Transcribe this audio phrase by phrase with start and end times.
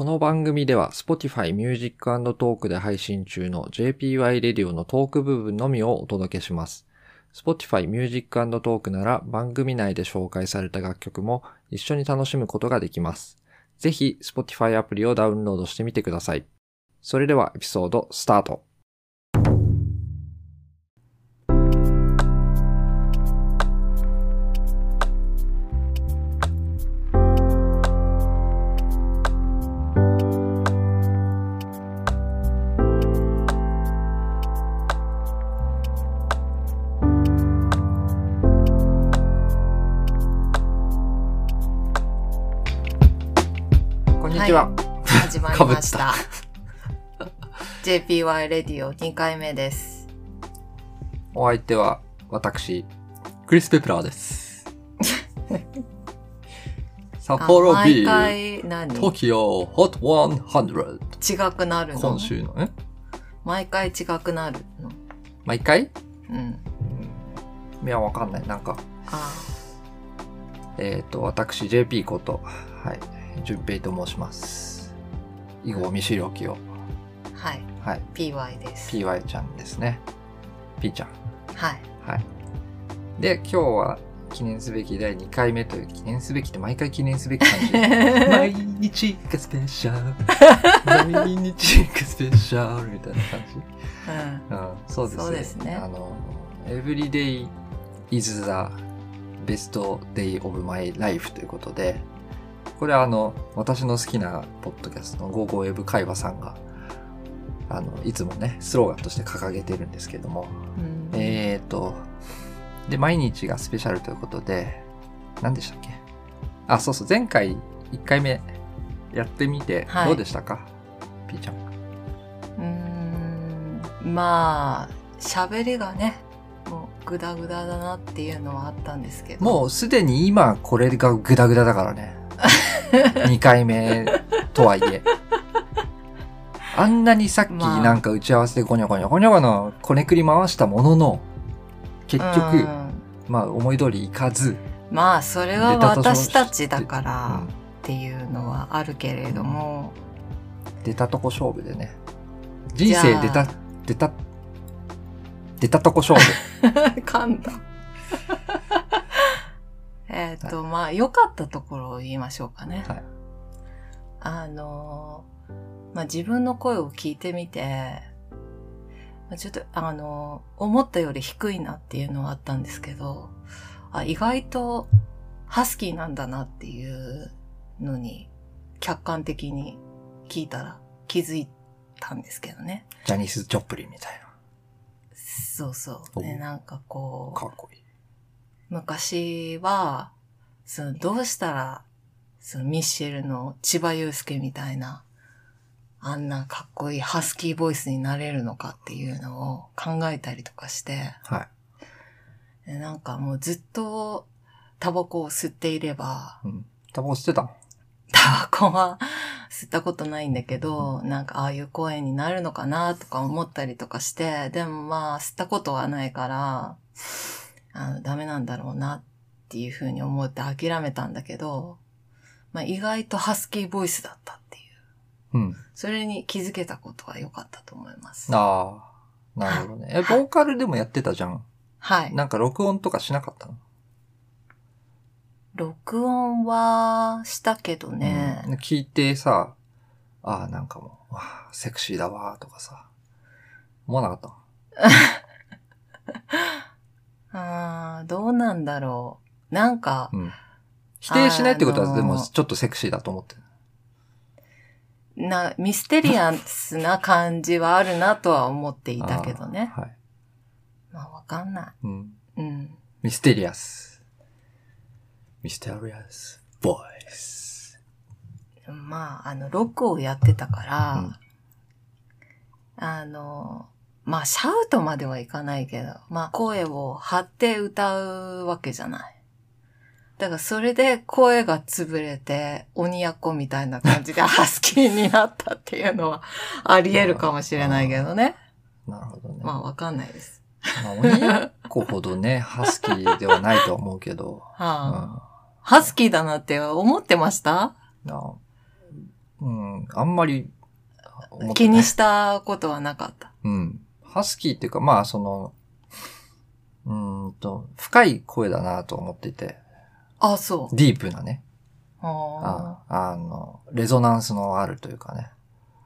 [0.00, 6.86] この番組では Spotify Music Talk で配信中の JPY Radio のトーク部分のみをお届けします。
[7.34, 13.36] Spotify Music Talk なら番組内で紹介された楽曲も一緒に楽しむことができます。
[13.76, 16.46] ぜひ Spotify アプリをダウンロードしてみてください。
[17.02, 18.62] それではエピソードスタート。
[45.64, 46.14] りました。
[47.82, 50.06] JPY レディオ2回目です。
[51.34, 52.84] お相手は私、
[53.46, 54.66] クリス・ペプラーです。
[57.18, 58.94] 札あ幌毎 B、回何？
[58.94, 61.52] 違 TOKYO HOT100。
[61.52, 62.00] くなるの？
[62.00, 62.68] 今週の、え
[63.44, 64.90] 毎回違くなるの？
[65.44, 65.90] 毎回？
[66.28, 66.58] うん。
[67.86, 68.46] いや、わかんない。
[68.46, 69.32] なんか、あ
[70.78, 72.40] えっ、と、私、JP こと、
[72.84, 73.00] はい、
[73.44, 74.69] 淳平と申します。
[75.64, 76.56] 以後、見知りおきを。
[77.34, 77.62] はい。
[77.82, 78.96] はい、PY です。
[78.96, 79.98] PY ちゃんですね。
[80.80, 81.08] P ちゃん。
[81.54, 81.80] はい。
[82.06, 82.24] はい。
[83.20, 83.98] で、今日は
[84.32, 87.72] 記念すべき第2回目という、記念すべきって毎回記念すべき感じ。
[88.28, 91.12] 毎日がスペシャル。
[91.12, 94.52] 毎日がスペシャルみたいな感じ。
[94.52, 94.58] うん。
[94.58, 95.22] うん、そうですね。
[95.24, 96.12] そうですねあの、
[96.66, 97.48] every day
[98.10, 98.50] is the
[99.46, 99.72] best
[100.14, 102.00] day of my life ということで、
[102.80, 106.56] これはあの、私の好きなポッドキャストのゴーゴーエブ会話さんが、
[107.68, 110.48] あの、いつもね、スローガンとして掲げてるんですけども、
[111.12, 111.92] うんえーと、
[112.88, 114.82] で、毎日がスペシャルということで、
[115.42, 115.90] 何でしたっけ？
[116.68, 117.54] あ、そうそう、前回
[117.92, 118.40] 1回目
[119.12, 120.66] やってみて、はいどうでしたか、
[121.28, 121.56] ピーちゃん。
[121.56, 124.14] うーん。
[124.14, 126.16] まあ、喋りがね、
[126.70, 129.44] もうグダグダだなっていうのはあったんですけど。
[129.44, 132.18] もうすでに今これがグダグダだからね。
[133.26, 134.04] 2回目
[134.52, 135.02] とはいえ。
[136.76, 141.20] あんなにさっきまあなんか打ち合わせでゴニョゴニョゴニョゴニョこねくり回したものの、
[142.06, 142.66] 結う局、ん
[143.28, 144.56] まあ思い通りいかず、
[144.90, 149.92] まあ、それは私たちだからうんっていうのはあるけれども、
[150.84, 151.94] 出たとこ勝負でね。
[152.74, 153.46] 人生出た
[153.86, 154.10] 出た、
[155.58, 156.32] 出たとこ勝負。
[157.00, 157.52] 噛んだ。
[160.20, 162.84] えっと、まあ、良かったところを言いましょうかね。
[162.86, 163.02] はい
[164.20, 165.24] あの、
[165.94, 168.02] まあ、自分の声を聞いてみて、
[169.28, 173.30] まあちょっと、あの、思ったより低いなっていうのはあったんですけど、
[173.92, 174.88] あ意外と
[175.46, 177.32] ハスキーなんだなっていう
[177.80, 178.28] のに、
[178.78, 179.78] 客観的に
[180.28, 181.48] 聞いたら気づい
[181.98, 182.86] たんですけどね。
[183.06, 184.20] ジャニス・ジョプリンみたい
[185.60, 186.22] そうそう。
[186.22, 187.40] ね、おなんかこな。
[187.40, 187.79] う、かっこいい。
[188.70, 190.12] 昔は、
[190.64, 191.82] その、どうしたら、
[192.40, 195.02] その、ミッシェルの千葉祐介みたいな、
[196.00, 201.48] あんなかっこいいハスキーボイスになれるのかっていうのを考えたりとかして、は
[202.64, 202.70] い。
[202.70, 204.26] でなんかもうずっと
[204.78, 206.64] タバコを吸っていれば、うん。
[206.94, 207.42] タバコ吸ってた？
[207.42, 207.50] の
[208.12, 208.98] タバコは
[209.50, 216.76] 吸ったことないんだけど、なんかああいう声になるのかなとか思ったりとかして、でもまあ吸ったことはないから、
[217.72, 219.02] あのダメなんだろうなっ
[219.48, 221.78] ていうふうに思って諦めたんだけど、
[222.52, 224.60] まあ意外とハスキーボイスだったってい
[225.34, 225.38] う。
[225.38, 225.56] うん。
[225.74, 228.34] それに気づけたことは良かったと思います。
[228.34, 228.82] あ
[229.36, 229.88] あ、なるほどね。
[229.90, 231.44] え、ボーカルでもやってたじゃん。
[231.78, 232.14] はい。
[232.14, 233.54] なんか録音とかしなかったの？
[235.54, 239.54] 録音はしたけどね、うん聞いてさ、
[240.22, 242.86] ああ、なんかもう、わあ、セクシーだわーとかさ、
[243.86, 244.34] 思わなか
[244.78, 244.82] っ
[246.06, 246.12] た
[247.32, 249.20] あーどうなんだろ
[249.50, 249.54] う。
[249.54, 250.32] なんか、うん。
[251.00, 253.36] 否定しないってことは、あのーでも、ちょっとセクシーだと思って
[255.16, 255.28] る。
[255.28, 259.72] な、ミステリアスな感じはあるなとは思っていたけどね。
[259.74, 259.96] はい。
[260.92, 262.12] まあわかんなうん。
[262.36, 262.40] い。
[262.40, 262.74] うん。
[263.02, 264.02] ミステリアス。
[265.42, 266.42] ミステリアス。
[266.60, 267.80] ボイス。
[268.68, 271.16] まあ、あの、ロックをやってたから、うん
[272.82, 273.68] あの、
[274.04, 278.00] まあ、シャウトまではいかないけど、まあ、声を張って歌
[278.42, 279.16] うわけじゃない。
[280.18, 286.22] だから、それで声が潰れて、鬼奴みたいな感じで ハスキーになったっていうのは
[286.64, 288.36] あり得るかもしれないけどね。
[288.86, 289.40] なるほどね。
[289.42, 290.42] まあ、わかんないです。
[290.84, 291.50] まあ、鬼奴
[291.92, 294.42] ほどね、 ハスキーではないとは思うけど。
[294.54, 295.22] はあ、
[295.62, 297.74] ハスキーだなって思ってました？
[298.04, 298.32] うんな
[299.42, 300.50] うん、あんまり
[301.54, 303.32] 気にしたことはなかった。
[303.44, 303.80] うん。
[304.10, 305.52] ハスキーっていうか、まあ、その、
[306.84, 309.56] うーんと、深い声だなと思ってて、
[310.18, 310.76] あ、そう。
[310.76, 311.42] ディープなね、
[312.00, 315.30] はああの、レゾナンスのあるというかね、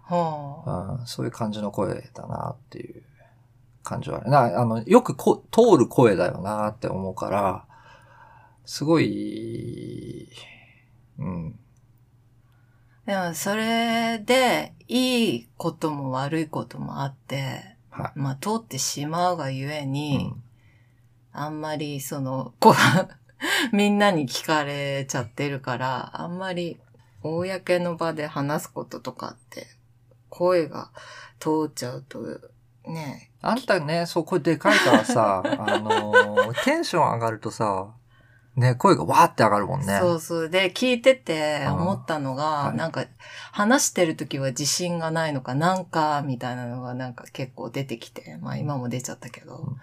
[0.09, 0.15] あ。
[0.15, 3.03] はうん、そういう感じの声だなっていう
[3.83, 4.31] 感じはある。
[4.31, 7.67] な、あの、よくこ通る声だよなって思うから、
[8.65, 10.31] すごい、
[11.19, 11.59] うん、
[13.07, 13.11] あ。
[13.11, 18.19] でも、それで、いいことも悪いこともあって、はい。
[18.19, 20.43] まあ、通ってしまうがゆえうに、ん
[21.33, 22.75] あんまり、その、こう、
[23.77, 26.81] みんなに聞かれちゃってるから、あんまり、
[27.23, 29.67] 公の場で話すこととかって、
[30.29, 30.91] 声が
[31.41, 32.21] 通っちゃうと、
[32.87, 37.95] ね、あんたね、そう、声でかいからさ、 あのーテンション上がるとさ、
[38.57, 39.99] ね、声がわーって上がるもんね。
[40.01, 40.49] そうそう。
[40.49, 43.07] で、聞いててうん思ったのが、はいなんか、
[43.51, 49.77] 話してる時は自信がないのか、なんか、みたいなのがなんか結構出てきて、まあ今も出ちゃったけど、うん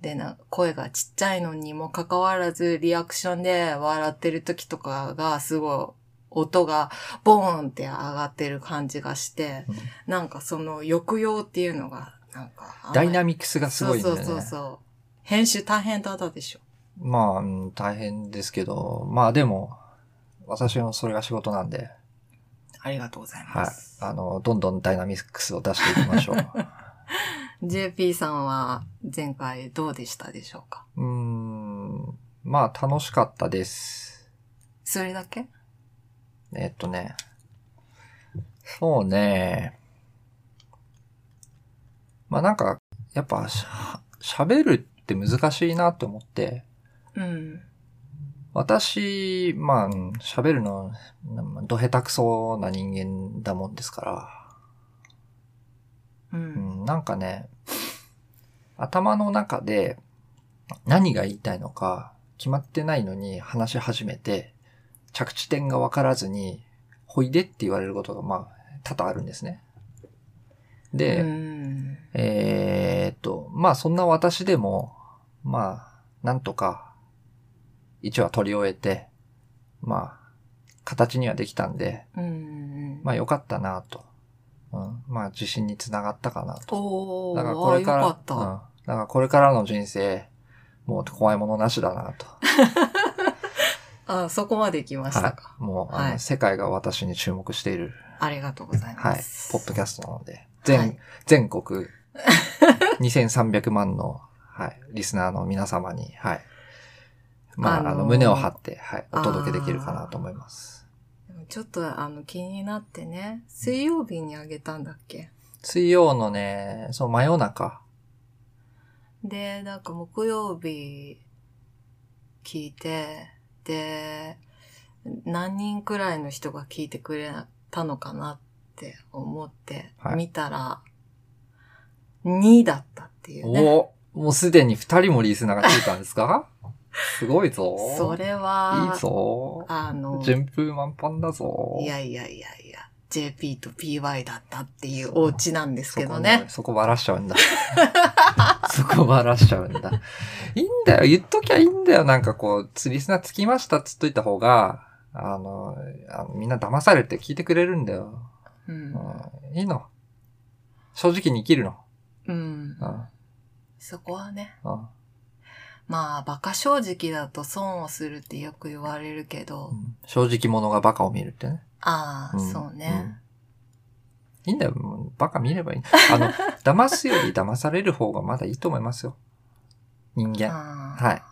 [0.00, 5.98] でな、声がちっちゃいのにもかかわらず、リアクションで笑ってる時とかが、すごい、
[6.30, 6.92] 音が
[7.24, 9.76] ボーンって上がってる感じがして、うん
[10.06, 14.24] なんかその抑揚っていうのが、なんか、ダイナミミックスがすごいんだよね。
[14.24, 14.78] そうそうそうそう。
[15.22, 16.60] 編集大変だったでしょ。
[17.00, 19.76] まあ、うん大変ですけど、まあでも、
[20.46, 21.90] 私のそれが仕事なんで、
[22.80, 23.98] ありがとうございはいます。。
[24.02, 26.36] あの、どんどんダイナミックスを出していきましょう。
[27.66, 28.84] JP さんは
[29.14, 30.86] 前回どうでしたでしょうか？
[30.96, 34.30] うーん、まあ楽しかったです。
[34.84, 35.46] それだけ？
[36.54, 37.16] えっとね、
[38.64, 39.76] そうね、
[42.28, 42.80] まあなんか、
[43.12, 46.64] やっぱしゃ、喋るって難しいなって思って、
[47.18, 47.60] うん。
[48.54, 50.92] 私、まあ、うん喋るの、
[51.26, 54.28] うんど下手くそな人間だもんですから、
[56.32, 56.36] う。
[56.36, 57.48] うんん、なんかね、
[58.76, 59.98] 頭の中で
[60.86, 64.54] 何が言いたいのか決まってないのに話し始めて、
[65.12, 66.64] 着地点がわからずに、
[67.06, 68.48] ほいでって言われることが、まあ、
[68.84, 69.62] 多々あるんですね。
[70.94, 71.98] で、うん。
[72.14, 74.94] えーっと、まあそんな私でも、
[75.42, 76.87] まあ、なんとか、
[78.02, 79.06] 一話取り終えて、
[79.80, 80.18] まあ、
[80.84, 83.00] 形にはできたんで、うん。
[83.02, 84.04] まあ良かったなと。
[84.72, 87.34] うん、まあ自信につながったかなと。
[87.36, 88.18] だからこれから、か。
[88.34, 90.28] うん、だからこれからの人生、
[90.86, 92.26] もう怖いものなしだなと。
[94.24, 95.48] あ、そこまで行きましたか。
[95.48, 95.62] はい。
[95.62, 101.86] もう、あの、はい世界が私に注目している、ありがとうございはいます。、ポッドキャストなので、全、はい全国
[103.00, 106.44] 2300万の、はい、リスナーの皆様に、はい。
[107.60, 110.86] まあ、あの、あのー胸を張って、はい、お届けできるかなと思います。
[111.48, 115.30] ちょっとあの気になってね、水曜日にあげたんだっけ？
[115.62, 117.80] 水曜のね、そう、真夜中。
[119.24, 121.20] で、なんか木曜日
[122.44, 123.26] 聞いて、
[123.64, 124.38] で、
[125.24, 127.32] 何人くらいの人が聞いてくれ
[127.70, 128.38] たのかなっ
[128.76, 130.80] て思ってはい見たら、
[132.24, 133.60] 2だったっていうね。
[134.14, 136.48] おもうすでに2人もリスナーがついたんですか？
[137.18, 137.76] すごいぞ。
[137.96, 139.64] それは、いいぞ。
[139.68, 141.78] あの、順風満帆だぞ。
[141.80, 146.44] いやいやいやいや、JP と PY だったっていうお家なんですけどね。
[146.48, 147.36] そこばらしちゃうんだ。
[148.70, 149.90] そこばらしちゃうんだ。
[150.54, 151.06] いいんだよ。
[151.08, 152.04] 言っときゃいいんだよ。
[152.04, 155.76] なんかこう、リスナーつきましたっつっといた方が、あの、
[156.10, 158.20] あのみんな騙されて聞いてくれるんだよ。
[158.68, 158.92] うん。
[158.92, 159.86] うん、いいの。
[160.94, 161.76] 正直に生きるの。
[162.26, 162.36] うん。
[162.36, 163.08] うん
[163.78, 164.54] そこはね。
[164.64, 164.88] うん
[165.88, 169.72] まあ、馬鹿正直だと損をするってよく言われるけど、
[170.06, 171.62] 正直者がバカを見るってね。
[171.80, 173.02] ああ、んそうね。
[173.04, 173.16] うん
[174.46, 174.74] いいんだよ。
[174.76, 175.82] もうバカ見ればいい。
[176.10, 176.30] あの、
[176.64, 179.14] 騙すより騙される方がまだいいと思いますよ。
[180.14, 180.50] 人間。
[180.96, 181.22] はい。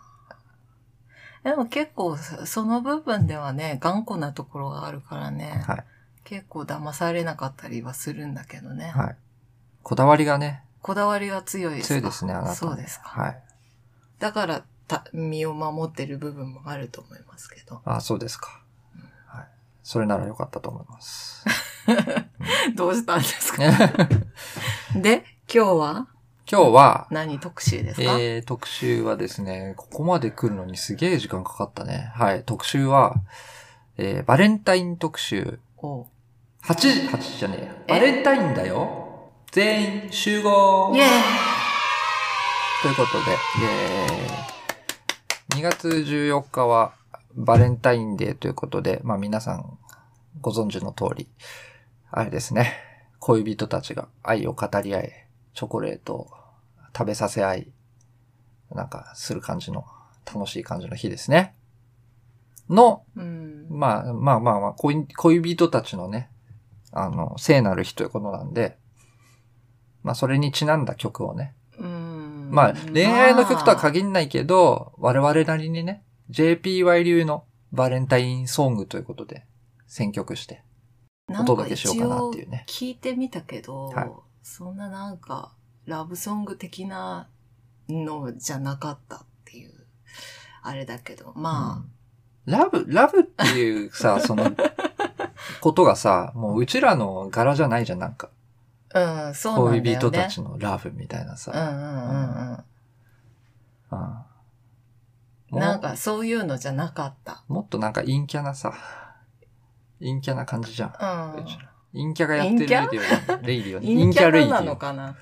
[1.43, 5.83] でも結構そその部分ではね、頑固なところがあるからね、はい。
[6.25, 8.91] 結構騙されなかったりはするんだけどね。
[8.95, 9.15] はい。
[9.81, 11.95] こだわりがね、こだわりが強いですか？
[11.95, 12.55] 強いですね、あなた。
[12.55, 13.07] そうですか。
[13.07, 13.43] はい。
[14.19, 17.81] だからた、身を守ってる部分もあると思いますけど。
[17.85, 18.61] あ、そうですか。
[19.27, 19.47] はい。
[19.83, 21.45] それならよかったと思います。
[22.75, 23.63] どうしたんですか？
[24.95, 26.07] で、今日は？
[26.49, 32.09] 今日は、何特集ですか、えー、特集はですね、ここまで来るのにすげえ時間かかったね。
[32.15, 32.43] はい。
[32.45, 33.15] 特集は、
[33.97, 35.59] えー、バレンタイン特集。
[35.77, 36.05] おう
[36.63, 37.57] 8時、8時じゃね
[37.87, 39.29] えバレンタインだよ。
[39.51, 41.56] 全員集合イェーイ
[42.79, 43.31] ということで、
[43.63, 46.93] えー、2月14日は
[47.33, 49.79] バレンタインデーということで、まあ皆さん
[50.41, 51.27] ご存知の通り、
[52.11, 52.73] あれですね。
[53.19, 55.11] 恋人たちが愛を語り合い、
[55.55, 56.27] チョコレートを
[56.95, 57.71] 食べさせ合い、
[58.71, 59.83] なんかする感じの、
[60.31, 61.55] 楽しい感じの日ですね。
[62.69, 63.65] の、うん。
[63.69, 66.29] まあまあまあまあ、恋恋人たちのね、
[66.91, 68.77] あの、聖なる日ということなんで、
[70.03, 71.55] まあそれにちなんだ曲をね。
[72.47, 72.55] うん。
[72.55, 79.45] まあ恋愛の曲とはり、限んないけど、我々なりにね、JPY 流のバレンタインソングということで
[79.87, 80.63] 選曲して
[81.29, 82.65] お届けしようかなっていうね。
[82.67, 84.11] 聞いてみたけど、はい
[84.49, 85.51] そんななんか、
[85.85, 87.27] ラブソング的な
[87.89, 89.73] のじゃなかったっていう、
[90.63, 91.83] あれだけど、ま
[92.45, 94.49] ラブ、ラブっていうさ、その、
[95.59, 98.29] ことがさ、もううちらの柄じゃないじゃん、なんか。
[98.97, 99.89] あ、うん、そうなんだよね。
[99.89, 101.51] 恋人たちのラブみたいなさ。
[101.53, 102.63] うんうんうんうん
[103.91, 104.27] うん。
[105.49, 107.43] もなんかそういうのじゃなかった。
[107.47, 108.73] もっとなんか陰キャなさ、
[109.99, 111.37] 陰キャな感じじゃん。
[111.37, 111.45] うん
[111.93, 113.87] 陰キャがやってるレデ陰ィオ、レイディオね。
[113.87, 114.75] 陰キャレイデなのィオ。
[114.75, 115.15] かな？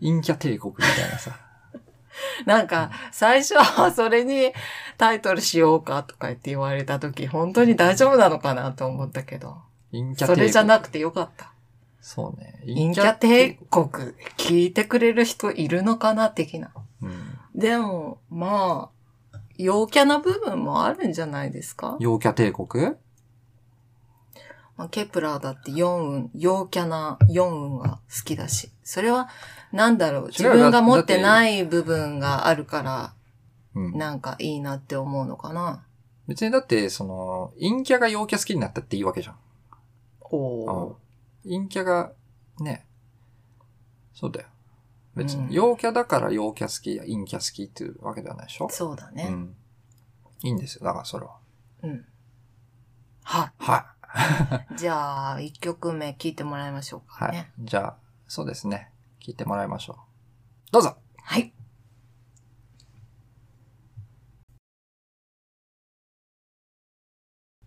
[0.00, 1.38] 陰キャ帝国みたいなさ。
[2.44, 4.52] なんか、最初はそれに
[4.98, 9.58] タイトルしようかとか言って言われた時、本当に大丈夫なのかなと思ったけど、
[9.92, 10.36] 陰キャ帝国。
[10.36, 11.49] それじゃなくてよかった。
[12.00, 12.60] そうね。
[12.66, 16.72] 陰キャ帝国、聞いてくれる人いるのかな的な。
[17.02, 17.38] うん。
[17.54, 18.90] でも、ま
[19.34, 22.94] あ、陽キャな部分もあるんじゃないですか、陽キャ帝国？
[24.76, 28.70] まあ、ケプラーだって4運、陽キャな4運が好きだし。
[28.82, 29.28] それは、
[29.70, 33.14] なんだろう、自分が持ってない部分があるから、
[33.74, 33.98] うん。
[33.98, 35.84] なんかいいなって思うのかな。
[36.26, 39.36] 別にだって、その、陰キャが陽キャ好きになったっていいわけじゃん。
[40.22, 40.96] お
[41.44, 42.12] 陰キャが、
[42.60, 42.86] ね。
[44.14, 44.48] そうだよ。
[45.14, 48.68] 別うんに、陽キャだから陽キャ好きや陰キャ好きっていうわけではないでしょ？
[48.70, 49.26] そうだね。
[49.28, 49.56] うん。
[50.42, 50.84] いいんですよ。
[50.84, 51.36] だからそれは。
[51.82, 52.06] うん。
[53.24, 54.74] ははい。
[54.74, 54.76] い。
[54.78, 57.32] じゃあ、1曲目聴いてもらいましょうかはい。
[57.32, 57.52] ね。
[57.60, 57.96] じゃあ、
[58.28, 58.92] そうですね。
[59.20, 59.94] 聞いてもらいましょ
[60.68, 60.72] う。
[60.72, 61.52] どうぞはい。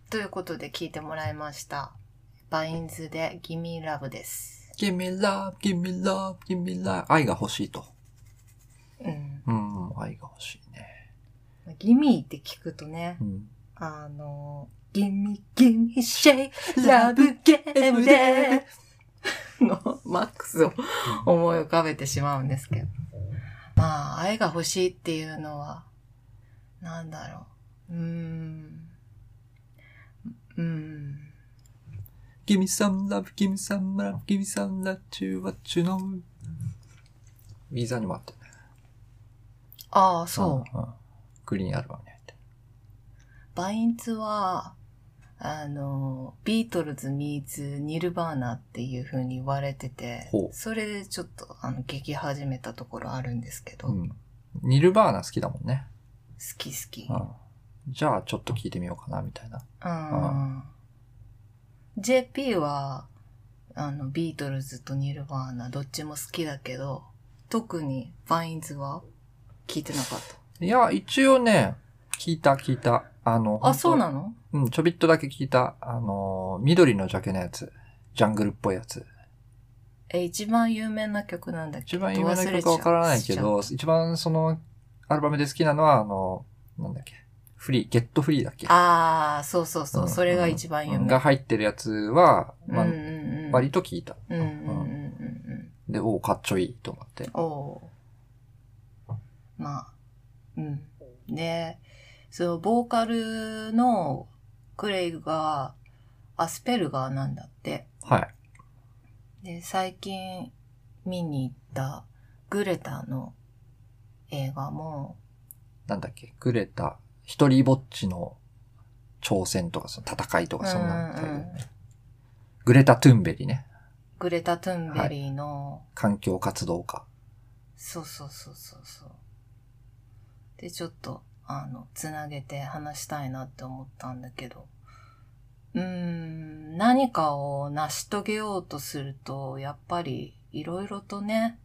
[0.09, 1.93] ということで聴いてもらいました。
[2.53, 4.69] バインズで Gimme Love です。
[4.77, 7.03] !Give me love, give me love, give me love.
[7.09, 7.83] 愛が欲しいと。
[8.99, 9.41] うん。
[9.47, 11.09] うん、愛が欲しいね。
[11.79, 13.49] Gimme って聞くとね、うん。
[13.73, 18.67] あの、Gimme, Gimme Shake Love Game で
[19.59, 20.73] のマックスを
[21.25, 22.87] 思い浮かべてしまうんですけど。
[23.75, 25.85] まあ、愛が欲しいっていうのは、
[26.81, 27.47] なんだろ
[27.89, 27.93] う。
[27.93, 28.89] うーん。
[30.57, 31.22] うーん。
[32.45, 36.21] Give me some love, give me some love, give me some love to what you know.
[37.71, 38.39] ウィーザーにもあってね。
[39.91, 40.77] ああ、そう。
[40.77, 40.83] うん。
[40.83, 40.93] うん
[41.45, 42.37] グリーンアルバムに入ってる。
[43.55, 44.73] バインズは、
[45.39, 54.11] あの、ビートルズ meets ニルバーナっていう風に言われててほ、うそれでちょっと、あの、聞き始めたところあるんですけど、好うん。
[54.61, 55.85] ニルバーナ好きだもんね。
[56.57, 57.07] き好き。
[57.09, 57.29] うん。
[57.89, 59.63] じゃあ、ちょっと聞いてみようかな、みたいな。
[59.85, 60.63] うん。
[62.03, 63.05] JP は、
[63.75, 67.03] あの、ビートルズとニルバーナ、どっちも好きだけど、
[67.49, 69.01] 特にバインズは
[69.67, 70.19] 聞いてなかっ
[70.59, 71.75] いや、一応ね、
[72.19, 73.05] 聞いた、聞いた。
[73.23, 73.69] あの、た。
[73.69, 74.33] あ、そうのなの？
[74.51, 75.75] うん、ちょびっとだけ聞いた。
[75.79, 77.71] あの、緑のジャケのやつ。
[78.15, 79.05] ジャングルっぽいやつ。
[80.09, 81.95] え、一番有名な曲なんだっけ？
[81.95, 84.59] 一番有名な曲はわからないけ、ど、一番その、
[85.07, 86.45] アルバムで好きなのは、あの、
[86.77, 87.13] なんだっけ？
[87.63, 88.67] フリー、 Get Free だっけ？
[88.67, 91.07] ああ、そうそうそう、んそれが一番有名。
[91.07, 93.51] が入ってるやつは、まあうんうんうん。
[93.53, 94.17] 割と聞いた。
[94.29, 97.23] うんうんうんうんで、おお、かっちょいいと思って。
[97.23, 97.31] うん。
[97.35, 99.13] おー
[99.57, 99.87] まあ、
[100.57, 100.81] うん。
[101.29, 101.79] で、
[102.29, 104.27] そう、ボーカルの
[104.75, 105.73] クレイが
[106.35, 107.87] アスペルガーなんだって。
[108.01, 109.45] はい。
[109.45, 110.51] で、最近
[111.05, 112.03] 見に行った
[112.49, 113.33] グレタの
[114.31, 115.15] 映画も、
[115.87, 116.97] なんだっけ、グレタ、
[117.33, 118.37] 一人ぼっちの
[119.19, 121.45] 挑戦とか、その戦いとか、そんなのだよね、うんうん
[122.63, 123.65] グレタ・トゥンベリね。
[124.19, 127.03] グレタ・トゥンベリーの、環境活動家。
[127.75, 129.11] そうそうそうそうそう。
[130.57, 134.67] で、ちょっと、あの、つなげて話したいなって思ったんだけど、
[135.73, 141.59] うーん、何かを成し遂げようとすると、やっぱり、いろいろとね、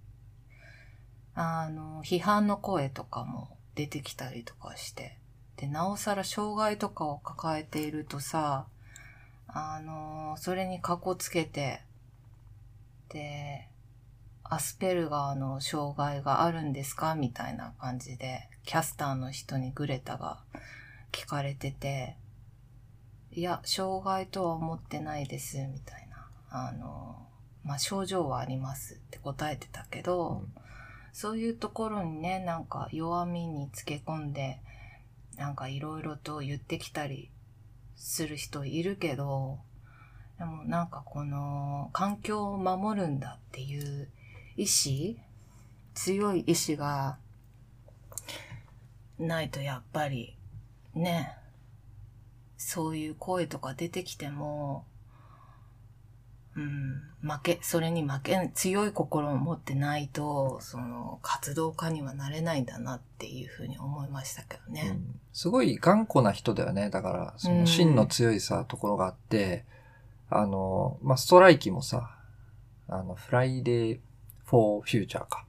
[1.35, 5.18] あの、批判の声とかも出てきたりとかして、
[5.59, 8.67] で、なおさら障害とかを抱えているとさ、
[9.49, 11.83] あの、それにかこつけて、
[13.09, 13.69] で、
[14.45, 17.15] アスペルガーの障害があるんですか？
[17.15, 20.39] みたいな感じで、キャスターの人にグレタが
[21.13, 22.17] 聞かれてて、
[23.33, 26.29] いや、障害とは思ってないです、みたいな。
[26.51, 27.27] あの、
[27.65, 30.55] まあ、症状はありますって答えてたけど、うん。
[31.13, 34.61] そういうところにね、なんか弱みにつけ込んで、
[35.39, 37.31] なんかいろいろと言ってきたり
[37.97, 39.61] する人いるけど、
[40.39, 44.09] でもなんかこの環境を守るんだっていう
[44.57, 45.19] 意志
[45.95, 47.19] 強い意志が
[49.19, 50.37] ないとやっぱり
[50.95, 51.37] ね、
[52.57, 54.85] そういう声とか出てきても、
[56.59, 64.89] うん、負け、それに負け、強い心を持ってないと、その活動家にはなれないんだなっていうふうに思いましたけどね。
[64.91, 66.91] うんすごい頑固な人だよね。
[66.91, 69.65] だから、その芯の強いさ、ところがあって、
[70.31, 72.11] あの、まあ、ストライキもさ、
[72.89, 74.01] あの、フライデー・
[74.47, 75.45] フォー・フューチャーか。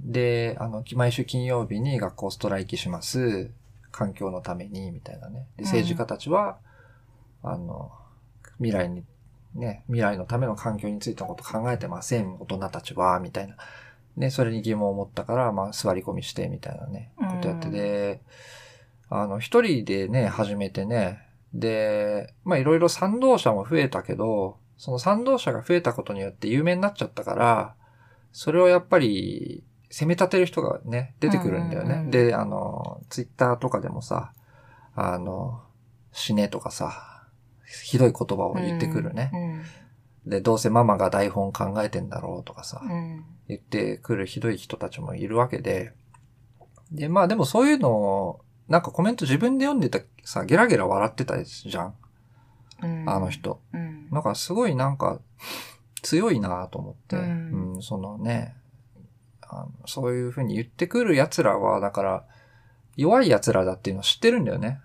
[0.00, 3.50] で、あの、毎週金曜日に学校ストライキします。
[3.90, 5.46] 環境のために、みたいなね。
[5.56, 6.58] で、うん政治家たちは、
[7.42, 7.90] あの、
[8.58, 9.02] 未来に、
[9.54, 13.56] ね、未来のための環境についてのこと考えてません、大人たちは、みたいな。
[14.16, 18.20] ね、それに疑問を持ったから、まあ、座り込みして、みたいなね、ことやってうんで、
[19.08, 27.74] あの、一人でね、始めてね、で、まあ、いろいろ賛同者も増えたけど、その賛同者が増えたことによって有名になっちゃったから、
[28.32, 31.94] それをやっぱり、責め立てる人がね、出てくるんだよね。
[31.94, 34.32] うんうんうんで、あの、ツイッターとかでもさ、
[34.94, 35.62] あの、
[36.12, 37.09] 死ねとかさ、
[37.84, 39.30] ひどい言葉を言ってくるね。
[40.26, 42.82] で、どうせママが台本考えてんだろうとかさ。
[43.48, 45.92] 言ってくるひどい人たちもいるわけで、
[46.92, 51.94] で、まあでもそういうのを、なんかコメント自分で読んでたさ、ゲラゲラ笑ってたじゃん
[52.82, 53.30] うんあの。
[53.30, 53.60] 人。
[53.72, 54.08] うん。
[54.10, 55.20] なんかすごいなんか
[56.02, 58.54] 強いなと思って、ううんん、そのね
[59.50, 62.24] あの、そういうふうに言ってくる奴らは、だから、
[62.96, 64.80] 弱い奴らだっていうのを知ってるんだよね。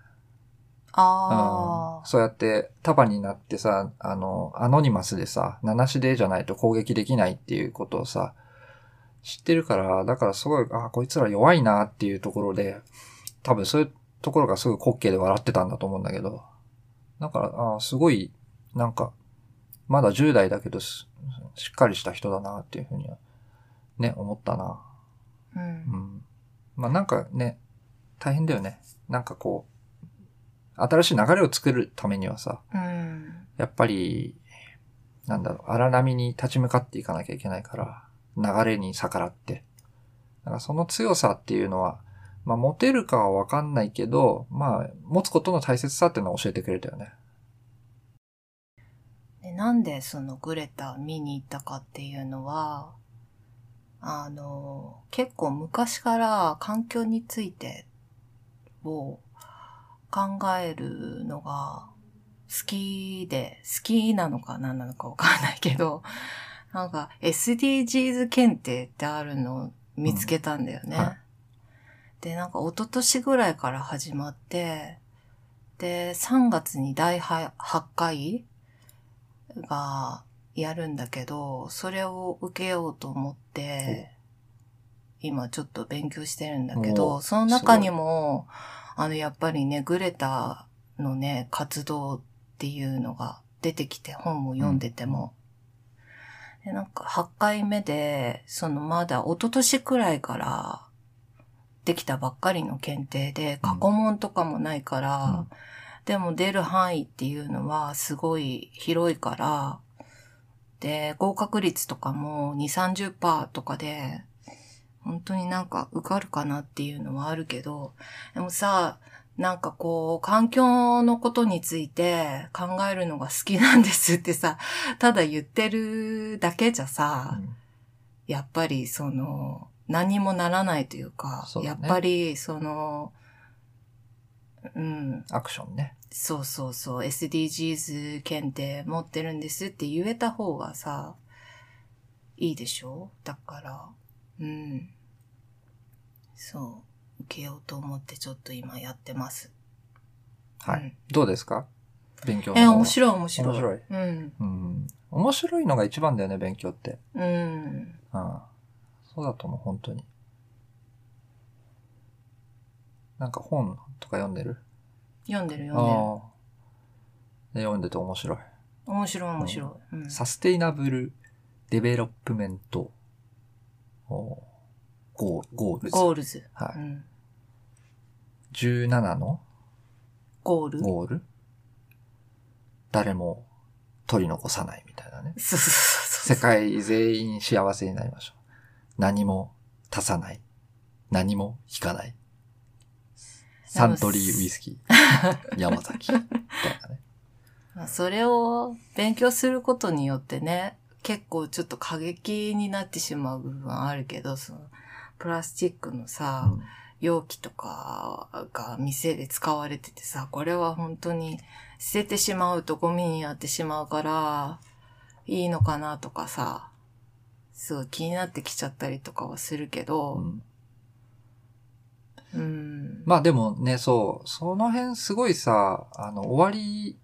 [0.96, 8.34] あうんそうやって束になってさ、あの、アノニマスでさ、名なしでじゃないと攻撃できないっていうことをさ、
[9.22, 12.80] 知ってるから、だからすごい、あ、こいつら弱いなっていうところで、
[13.42, 16.42] 多分そういうところがすぐ滑稽で笑ってたんだと思うんだけど、
[17.20, 18.32] だから、あすごい、
[18.74, 19.12] なんか、
[19.88, 21.08] まだ10代だけどし、
[21.56, 23.18] しっかりした人だなっていうふうには、
[23.98, 24.80] ね、思ったな。
[25.56, 25.58] あ。
[25.58, 25.60] う。
[25.60, 26.24] うんん。
[26.76, 27.58] まあなんかね、
[28.18, 28.80] 大変だよね。
[29.08, 29.75] なんかこう、
[30.76, 33.46] 新しい流れを作るためにはさ、うん。
[33.56, 34.36] やっぱり、
[35.26, 38.04] なんだろう、荒波に立ち向かっていかなきゃいけないから、
[38.36, 39.64] 流れに逆らって。
[40.44, 42.00] だからその強さっていうのは、
[42.44, 47.12] まあ持てるかはわかんないけど、まあ持つことの大切さっていうのを教えてくれたよね。
[49.42, 52.94] でなんでそのグレタ見に行ったかっていうのは、
[54.00, 57.86] あの、結構昔から環境について
[58.84, 59.18] を
[60.16, 61.90] 考えるのが
[62.48, 66.02] 好きで、好きなのか何なのかわかんないけど、
[66.72, 70.96] なんか SDGs 検定ってあるのを見つけたんだよね。
[70.96, 71.02] うん。
[71.02, 71.18] はい。
[72.22, 74.98] で、なんか一昨年ぐらいから始まって、
[75.76, 77.50] で、3月に第8
[77.94, 78.46] 回
[79.68, 80.24] が
[80.54, 84.12] やるんだけど、それを受けようと思って、
[85.20, 88.48] 今ちょっと勉強してるんだけおど、その中にも、
[88.96, 90.66] あの、やっぱりね、グレタ
[90.98, 92.20] のね、活動っ
[92.58, 95.34] ていうのが出てきて、本を読んでても。
[96.64, 100.86] でなんか、8回目で、そのまだ一昨年くらいから
[101.84, 105.48] できたばっかりの検定で、過去問とかもないから、うん。
[106.06, 109.78] でも出る範囲っていうのはすごい広いから、
[110.80, 114.24] で、合格率とかも2、30%とかで、
[115.06, 117.92] 本当になんか受かるかなっていうのはあるけど、
[118.34, 118.98] でもさ、
[119.38, 124.58] なんかこう、環境のことについて考えるのが好きなんですってさ、
[124.98, 127.38] ただ言ってるだけじゃさ、
[128.26, 133.12] やっぱりその、何もならないというか、そうだねやっぱりその、
[134.74, 135.94] うん、アクションね。
[136.10, 141.14] そうそうそう、SDGs 検定持ってるんですって言えた方がさ、
[142.38, 143.10] いいでしょ？
[143.22, 143.86] だから、
[144.40, 144.90] うん。
[146.36, 146.84] そ
[147.18, 149.50] う、受けようと思ってちょっと今やってます。
[150.60, 150.80] はい。
[150.82, 151.66] うんどうですか？
[152.24, 153.48] 勉強のえ、面白い面白い。
[153.48, 153.80] 面白い。
[153.90, 154.32] うん。
[154.38, 154.86] うん。
[155.10, 156.98] 面白いのが一番だよね、勉強って。
[157.14, 157.24] うん。
[157.24, 158.38] うん。
[159.14, 160.04] そうだと思う、本当に。
[163.18, 164.56] なんか本とか読んでる？
[165.26, 165.92] 読んでる読んで
[167.54, 167.62] る。
[167.62, 168.38] 読んでて面白い。
[168.86, 169.96] 面白い面白い。
[169.96, 170.10] うん。
[170.10, 171.12] Sustainable
[171.70, 172.92] Development
[174.08, 174.42] お
[175.16, 176.44] ゴー Goals。Goals。
[176.54, 177.04] はいうん。
[178.52, 179.40] 17の？
[180.42, 180.80] ゴール？
[180.80, 181.22] ゴール？
[182.92, 183.46] 誰も
[184.06, 185.34] 取り残さないみたいなね。
[185.36, 186.36] そうそうそう。
[186.36, 188.40] 世界全員幸せになりましょう。
[188.98, 189.52] 何も
[189.90, 190.40] 足さない。
[191.10, 192.14] 何も引かない。
[193.66, 195.58] サントリーウイスキー。
[195.58, 196.12] 山崎。
[196.12, 196.28] みたい
[196.82, 197.00] なね。
[197.74, 204.60] まあそれを勉強することによってね、結構ちょっと過激になってしまう部分あるけど、その、
[205.18, 206.62] プラスチックのさ、うん
[207.00, 211.38] 容器とかが店で使われててさ、これは本当に
[211.78, 214.60] 捨ててしまうとゴミになってしまうから、
[215.26, 216.70] いいのかなとかさ、
[217.52, 220.42] すごい気になってきちゃったりとかはするけうど、ん
[222.34, 223.02] うん。
[223.04, 226.98] まあでもね、そう、その辺すごいさ、あの、終わり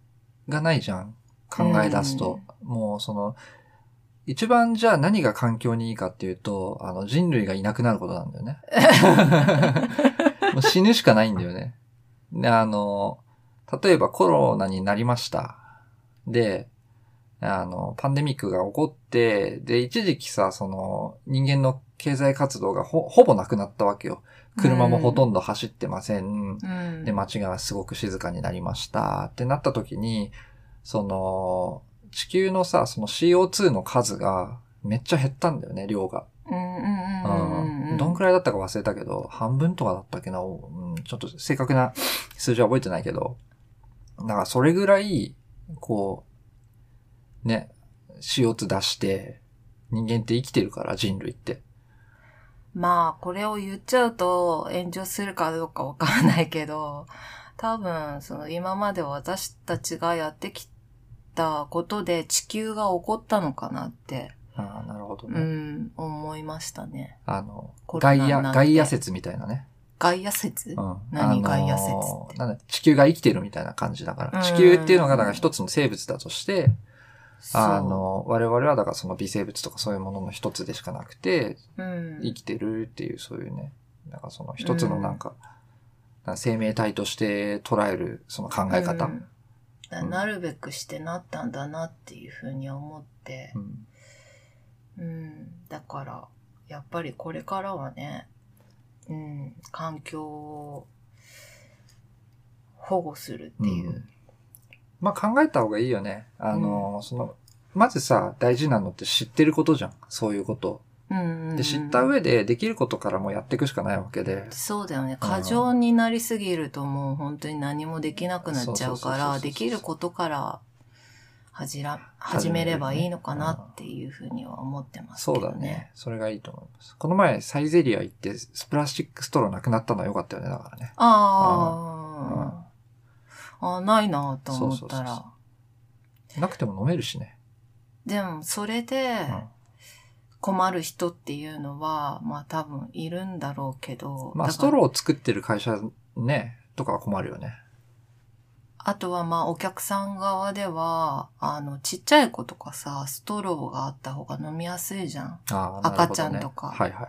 [0.48, 1.14] がないじゃん。
[1.50, 2.40] 考え出すと。
[2.62, 3.36] もうその、
[4.26, 8.58] 一番じゃあ何が環境にいいかっていうと、あの、人類がいなくなることなんだよね。
[10.54, 11.74] もう死ぬしかないんだよね。
[12.32, 13.18] で、あの、
[13.82, 15.58] 例えばコロナになりました。
[16.26, 16.68] で、
[17.40, 24.22] あの、パンデミックが起こって、で、一時期さ、その、人間の経済活動がほ、ほぼなくなったわけよ。
[24.56, 26.58] 車もほとんど走ってません。
[26.62, 26.66] う
[27.00, 27.04] ん。
[27.04, 29.30] で、街がすごく静かになりました。
[29.32, 30.30] ってなった時に、
[30.84, 31.82] その、
[32.12, 36.26] 地球のさ、その CO2 の数がめっちゃ減ったんだよね、量が。
[37.98, 41.92] どんくらいだったか忘れたけど、半分とかだったっけな、うん、ちょっと正確な
[42.36, 43.36] 数字は覚えてないけど、
[44.18, 45.34] だからそれぐらい、
[45.80, 46.24] こ
[47.44, 47.70] う、ね、
[48.20, 49.40] CO2 出して、
[49.90, 51.62] 人間って生きてるから、人類って。
[52.74, 57.06] まあ、これを言っちゃうと炎上するかどうかわからないけど、
[57.56, 60.68] 多分、その今まで私たちがやってき
[61.34, 65.40] たことで地球が起こったのかなって、ああ、なるほどうね。
[65.40, 67.18] ん、思いましたね。
[67.24, 69.66] あの、ガイア、ガイア説みたいなね。
[69.98, 70.74] ガイア説？
[70.76, 70.96] うん。
[71.10, 72.36] 何ガイア説って？
[72.36, 74.40] なんだ地球が生きてるみたいな感じだから。
[74.40, 76.70] うん地球っていうのが、だから一つの生物だとして、
[77.54, 82.20] あ、の、我々はだからその微生物とかそういうものの一つでしかなくて、うん。
[82.22, 83.72] 生きてるっていうそういうね、
[84.10, 85.32] なんかその一つのなんか、
[86.26, 89.08] なんか生命体として捉えるその考え方。
[90.00, 93.86] うんだなるべくしてなったんだなっていうふうに思ってう、ん
[94.98, 96.28] うん、だから、
[96.68, 98.28] やっぱりこれからはね、
[99.08, 100.86] うん、環境を
[102.76, 103.90] 保護するっていう。
[103.90, 104.04] うん
[105.02, 106.28] まあ考えた方がいいよね。
[106.38, 107.34] あの、その、
[107.74, 109.92] まずさ、大事なのって知ってることじゃん。
[110.08, 110.80] そういうこと。
[111.56, 114.50] で、知った上でできることからもやっていくしかないわけで。
[114.50, 115.18] そうだよね。
[115.20, 120.60] 過剰になりすぎるともう本当に何もできなくなっちゃうから、できることから
[121.50, 125.42] 始ら始めればいいのかなっていうふうには思ってますけそう。
[125.42, 125.90] だね。
[125.94, 126.96] それがいいと思います。
[126.96, 128.34] この前、サイゼリア行って、
[128.70, 130.92] プラスチックストローなくなったのは良かったよね、だからね。
[130.96, 132.64] あ
[133.60, 135.24] あ、ああ、ないなと思ったら。
[136.38, 137.36] なくても飲めるしね。
[138.06, 139.44] でも、それでうん
[140.42, 144.32] 困る人っていうのは、まあ多分いるんだろうけど。
[144.34, 145.78] まあ、ストローを作ってる会社
[146.16, 147.54] ね、とかは困るよね。
[148.76, 155.40] あとはまあお客さん側では、あの、ちっちゃい子とかさ、ストローがあった方が飲みやすいじゃん。
[155.52, 157.08] ああ、赤ちゃんとかはいはい。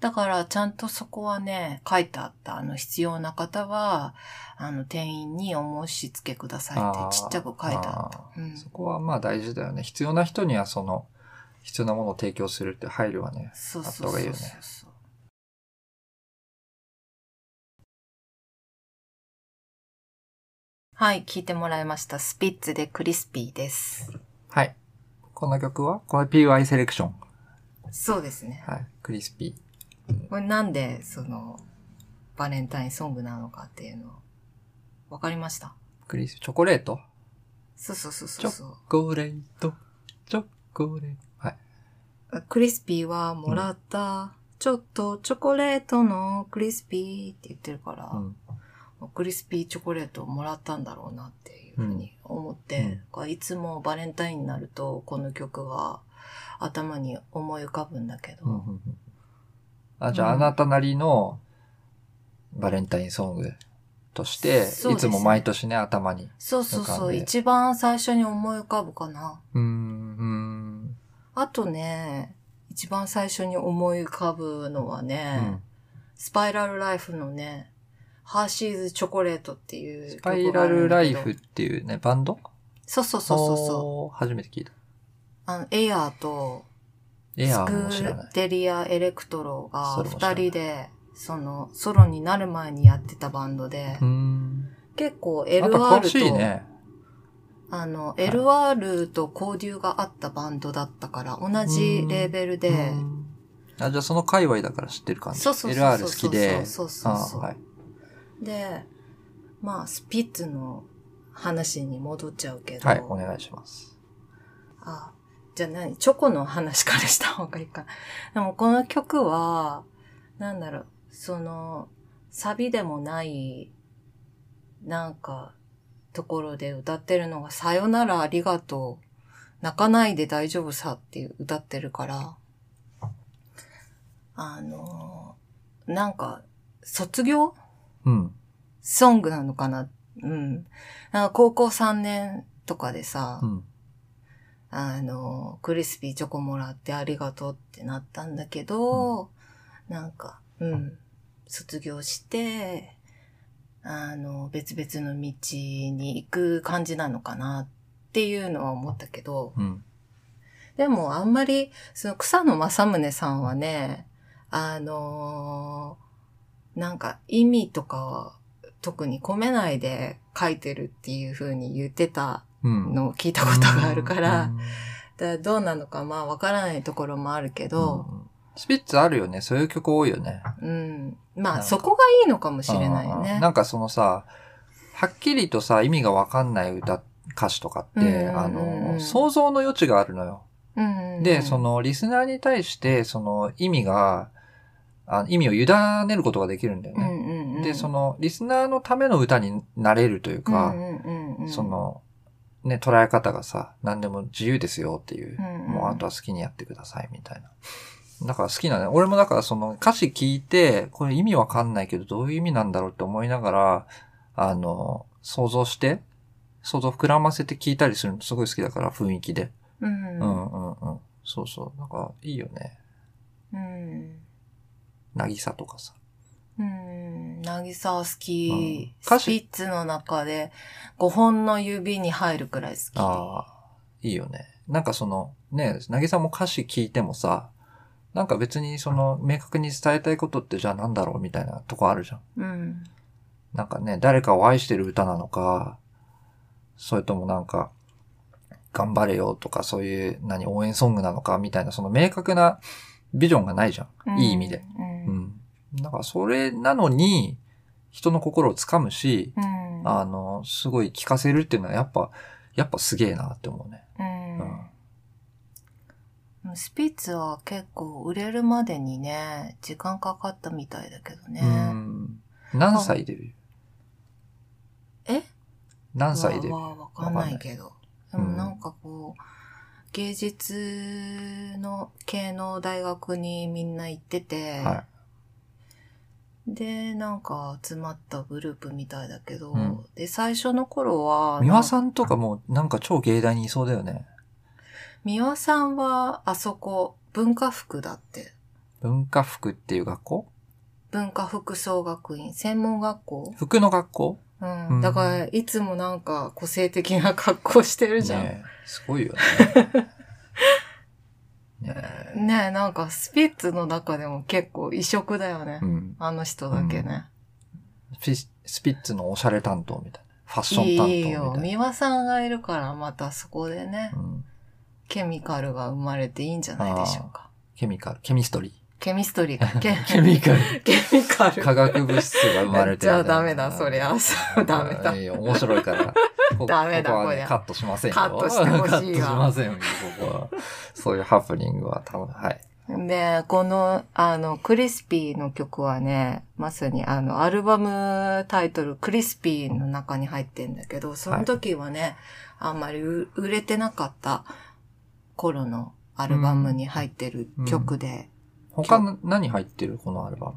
[0.00, 2.56] だから、ちゃんとそこはね、書いてあった。
[2.56, 4.14] あの、必要な方は、
[4.56, 8.18] あの、店員にお申し付けくださいってちっちゃく書いてあった。
[8.18, 9.82] あうんーそこはまあ大事だよね。
[9.82, 11.06] 必要な人にはその、
[11.62, 13.50] 必要なものを提供するって配慮はね。
[13.54, 14.38] そうあったそうそうそう方がいいよね
[20.94, 22.20] はい、聞いてもらいました。
[22.20, 24.12] スピッツでクリスピーです。
[24.48, 24.76] はい。
[25.34, 26.00] この曲は？
[26.06, 27.14] これ PY セレクション。
[27.90, 28.62] そうですね。
[28.66, 28.86] はい。
[29.02, 29.54] クリスピ
[30.30, 31.58] これなんで、その、
[32.36, 34.12] バレンタインソングなのかっていうの、
[35.10, 35.74] わかりました？
[36.04, 36.06] ー。
[36.06, 37.00] クリス、チョコレート？
[37.74, 38.50] そうそうそうそう。
[38.50, 39.74] チョコレート。
[40.28, 41.31] チョコレート。
[42.32, 42.42] はい。
[42.48, 48.36] クリスピーはもらった、ちょっとチョコレートのクリスピーって言ってるから、うん。
[49.14, 56.00] クリスピーチョコレートをもらったんだろうなっていうふうに思って、いつもバレンタインになるとこの曲が
[56.60, 58.80] 頭に思い浮かぶんだけど、うんうんうん
[59.98, 61.38] あ、じゃあ、うんあなたなりの
[62.54, 63.52] バレンタインソング
[64.14, 66.28] として、いつも毎年ね、頭に。
[66.38, 69.40] そうそうそう、一番最初に思い浮かぶかな。
[69.54, 70.51] うーん、うーん。
[71.34, 72.34] あとね、
[72.70, 75.62] 一番最初に思い浮かぶのはね、うん
[76.22, 77.72] スパイラルライフのね、
[78.22, 82.38] ハーシーズチョコレートっていうスパイラルライフっていうね、バンド？
[82.86, 84.14] そうそうそうそうそう。
[84.14, 84.16] う。
[84.16, 84.70] 初めて聞いた。
[85.46, 86.64] あの、エアーと、
[87.36, 88.34] エアスクーも知らないー。
[88.34, 93.98] デリア・エレクトロが二人で、その、ソロになる前にやってたバンドで。
[94.94, 96.64] 結構 LR と、しいね。
[97.74, 103.26] あの、LR と交流があったバンドだったから、同じレーベルで、うん
[103.80, 105.40] あ、じゃあその界隈だから知ってる感じ。
[105.40, 106.66] そうそうそうそう LR 好きで。
[106.66, 107.56] そうそうそうそうあはい。
[108.44, 108.84] で、
[109.62, 110.84] まあ、スピッツの
[111.32, 113.98] 話に戻っちゃうけど、はい、お願いします。
[114.82, 115.14] あ、
[115.54, 115.96] じゃあ何？
[115.96, 117.86] チョコの話からした方がいいか。
[118.34, 119.84] でもこの曲は、
[120.38, 121.88] なんだろう、その、
[122.30, 123.72] サビでもない、
[124.82, 125.54] なんか、
[126.12, 129.04] ところで歌ってるのが、さよならありがとう。
[129.62, 132.36] 泣かないで大丈夫さっていう歌ってるから、
[134.34, 135.36] あの、
[135.86, 136.42] なんか、
[136.82, 137.54] 卒業？
[138.04, 138.34] うん。
[138.80, 139.88] ソングなのかな？
[140.22, 140.66] うん。
[141.12, 143.64] なんか高校3年とかでさ、うん。
[144.70, 149.30] あの、クリスピーチョコもらってありがとうってなったんだけど、
[149.88, 150.98] なんか、うん、
[151.46, 152.91] 卒業して、
[153.84, 157.68] あの、別々の道に行く感じなのかなっ
[158.12, 159.84] ていうのは思ったけど、うん。
[160.76, 164.06] でもあんまり、その草野正宗さんはね、
[164.50, 165.96] あの
[166.76, 168.36] なんか意味とかは
[168.82, 172.94] 特に込めないで書いてるっていう風に言ってたうん。
[172.94, 174.66] のを聞いたことがあるから、うん、だか
[175.18, 178.22] らどうなのかまあわからないところもあるけど、うん
[178.54, 179.40] スピッツあるよね。
[179.40, 180.42] そういう曲多いよね。
[180.60, 181.16] うん。
[181.36, 183.32] まあそこがいいのかもしれないよね。
[183.34, 184.24] うんなんかそのさ、
[184.94, 187.02] はっきりとさ、意味がわかんない歌、
[187.36, 190.44] 歌詞とかって、あの、想像の余地があるのよ。
[191.22, 194.30] で、そ、の、リスナーに対して、その、意味が、
[195.06, 195.66] あ意味を委
[196.06, 197.04] ねることができるんだよね。
[197.04, 202.02] うんうんうん、で、その、リスナーのための歌になれるというか、うんうんうんうん、その、
[202.64, 207.50] ね、捉え方がさ、何でも自由ですよっていう、うんうんもうあとは好きにやってくださいみたいな。
[208.26, 208.86] だから好きなね。
[208.86, 213.86] 俺もだからその歌詞聞いて、これ意味わかんないけどどういう意味なんだろうって思いながら、
[214.34, 216.00] あの、想像して、
[216.62, 219.50] 想像膨らませて聞いたりするのすごい好きだから、雰囲気で。
[219.80, 220.98] うんうんうんうん。
[221.24, 221.80] そうそう。
[221.80, 222.78] なんか、いいよね。
[223.52, 224.18] うん。
[225.14, 225.94] なぎさとかさ。
[226.58, 227.42] うん。
[227.42, 230.52] なぎさ好き、うん歌詞スピッツの中で
[230.98, 232.82] 5本の指に入るくらい好き。
[232.96, 233.46] ああ、
[234.02, 234.46] いいよね。
[234.68, 237.50] なんかその、ね、なぎさも歌詞聞いてもさ、
[238.14, 242.20] なんか別にその、明確に伝えたいことってじゃあなんだろうみたいなとこあるじゃん。
[242.36, 242.84] うん。
[243.54, 245.78] なんかね、誰かを愛してる歌なのか、
[246.76, 247.70] それともなんか、
[248.72, 252.60] 頑張れよとかそういう、何、応援ソングなのかみたいな、その明確な
[253.14, 254.18] ビジョンがないじゃん。
[254.18, 254.64] いい意味で。
[254.78, 254.84] うん。
[254.84, 255.18] ううん。
[255.18, 255.82] ん。
[255.82, 257.38] だからそれなのに、
[257.90, 259.88] 人の心をつかむし、うん。
[259.88, 262.10] あの、すごい聞かせるっていうのはやっぱ、
[262.54, 263.84] やっぱすげえなって思うね。
[266.52, 266.56] うん。
[266.56, 271.40] スピッツは結構売れるまでにね、時間かかったみたいだけどね。
[271.42, 272.22] うん。
[272.54, 275.22] 何歳デビューえ？
[275.94, 277.72] 何歳デビューわかんないけど。
[278.12, 279.22] でうんもなんかこう、
[279.92, 284.84] 芸術の系の大学にみんな行ってて、は
[286.46, 291.44] で、なんか集まったグループみたいだけど、うんで、最初の頃は、い。
[291.44, 294.06] 美輪さんとかもなんか超芸大にいそうだよね。
[295.04, 298.34] 美輪さんはあそこ、文化服だって。
[298.80, 300.28] 文化服っていう学校？
[300.92, 303.34] 文化服装学院、専門学校？
[303.36, 304.20] 服の学校？
[304.40, 304.68] うん。
[304.68, 308.22] うんだから、いつもなんか個性的な格好してるじゃん。
[308.22, 309.18] ねすごいよね。
[312.16, 315.58] ねええ、なんかスピッツの中でも結構異色だよね。
[315.62, 315.96] うん。
[315.98, 317.06] あの人だけね。
[318.00, 320.08] フィスピッツのおしゃれ担当みたいな。
[320.26, 321.08] ファッション担当みたいな。
[321.08, 321.36] いいよ。
[321.40, 324.24] 美輪さんがいるからまたそこでね、うん、
[324.92, 327.30] ケミカルが生まれていいんじゃないでしょうか。
[327.56, 330.38] ケミカル、ケミストリケミストリーが、ケ ケミカル。
[330.62, 331.42] ケミカル。
[331.42, 333.94] 化学物質が生まれてじゃあダメだ、そりゃ。
[334.44, 335.06] ダメだい。
[335.06, 335.94] や面白いから。
[336.36, 337.94] こダメだここはね、こりゃカットしませんよ。
[337.94, 339.52] カットしてほしいわカットしませんよ、
[339.98, 340.28] ここは。
[340.74, 342.40] そういうハプニングは多分、はい。
[342.86, 351.96] で、この、あの、クリスピーの曲はね、まさにあの、アルバムタイトル、クリスピーの中に入ってんだけど、その時はね、
[352.38, 354.24] あんまりう売れてなかった
[355.22, 358.08] 頃のアルバムに入ってる曲で、
[358.50, 360.34] 他の何入ってるこのアルバム？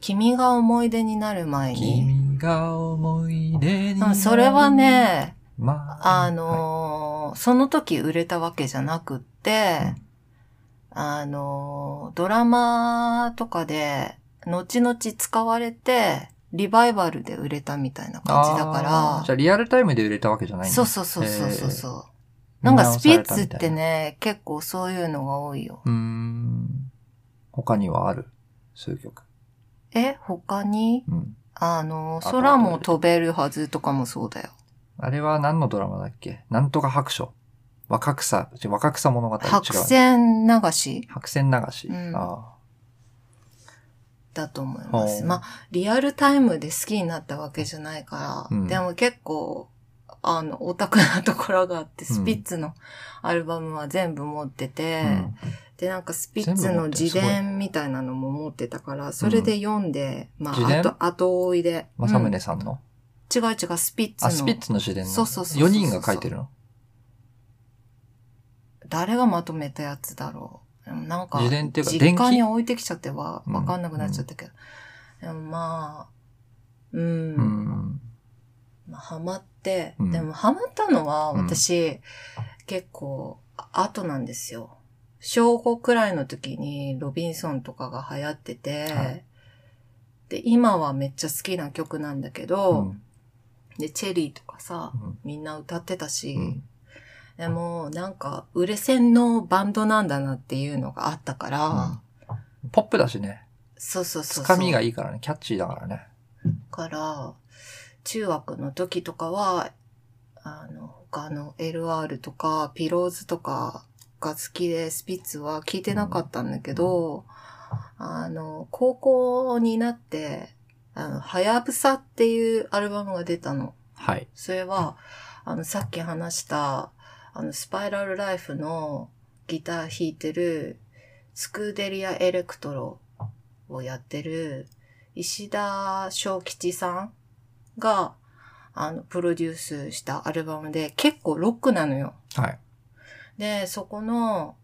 [0.00, 4.12] 君が思い出になる前に、君が思い出にうなる。
[4.12, 9.94] んそれは、ね、まあ、あのーその時売れたわけじゃなくって、
[10.90, 20.74] あのードラマとかで、後々使われて、リバイバルで売れたみたいな感じだから、じゃあリアルタイムで売れたわけじゃないんだ。
[20.74, 22.04] そうそうそうそうそう
[22.62, 25.82] なんかスピッツってね、結構そういうのが多いよ。
[25.84, 26.90] うーん。
[27.52, 28.26] 他にはある？
[28.74, 29.22] そういう曲。
[29.92, 31.04] え、他に？
[31.08, 31.36] うん。
[31.54, 34.50] あの、空も飛べるはずとかもそうだよ。
[34.98, 36.44] あれは何のドラマだっけ？
[36.50, 37.32] なんとか白書。
[37.88, 39.36] 若草、若草物語。
[39.36, 41.06] 違う白線流し？
[41.08, 41.88] 白線流し。
[41.88, 42.52] うんあ
[44.34, 45.24] だと思います。
[45.24, 49.70] まあ、リアルタイムで好きになったわけじゃないから、うんでも結構、
[50.28, 52.74] あの、オタクなところがあって、うんスピッツの
[53.22, 55.08] アルバムは全部持ってて、あ。
[55.08, 55.34] うん。
[55.76, 60.80] で、なんかスピッツの自伝みたいなのも持ってたから、それで読んで、ま自伝？
[60.80, 61.86] あ、後、後追いで。
[61.98, 62.80] 正うん宗さんの、
[63.34, 64.28] 違う違う、スピッツの。
[64.28, 65.10] あ、スピッツの自伝の。
[65.10, 66.48] そうそうそうそう4人が書いてるの？
[68.88, 70.92] 誰がまとめたやつだろう。
[70.92, 74.50] なんか、自伝っていうか実家に置いてきちゃってわ、うんわかんなくなっちゃったけど。
[75.20, 76.08] でもまあ、
[76.92, 78.00] うん、うん。
[78.88, 79.46] まあ、ハマって、
[79.98, 82.00] うんでもハマったのはうん私、
[82.66, 84.76] 結構、あ後なんですよ。
[85.20, 89.24] 小5くらいの時にロビンソンとかが流行ってて、はい
[90.28, 93.02] で、今はめっちゃ好きな曲なんだけうど、ん。
[93.78, 96.62] で、チェリーとかさ、うんみんな歌ってたし、うん
[97.36, 102.00] でも、なんか、売れ線のバンドなんだなっていうのがあったから、うん
[102.72, 103.44] ポップだしね。
[103.78, 104.44] そうそうそうそう。
[104.44, 105.18] つかみがいいからね。
[105.20, 106.08] キャッチーだからね。
[106.70, 107.34] から、
[108.06, 109.72] 中学の時とかは、
[110.42, 113.84] あの、他の LR とか、ピローズとか
[114.20, 117.24] が好きで、スピッツは聞いてなかったんだけど、
[117.98, 120.50] あの、高校になって、
[120.94, 123.74] あの、はやぶさっていうアルバムが出たの。
[123.94, 124.28] はい。
[124.34, 124.96] それは、
[125.44, 126.92] あの、さっき話した、
[127.34, 129.10] あの、スパイラルライフの
[129.48, 130.78] ギター弾いてる、
[131.34, 133.00] スクーデリアエレクトロ
[133.68, 134.68] をやってる、
[135.16, 137.12] 石田正吉さん
[137.78, 138.14] が、
[138.74, 142.14] あの、プロデュースしたアルバムで、結構ロックなのよ。
[142.34, 142.58] はい。
[143.38, 144.56] で、そこの、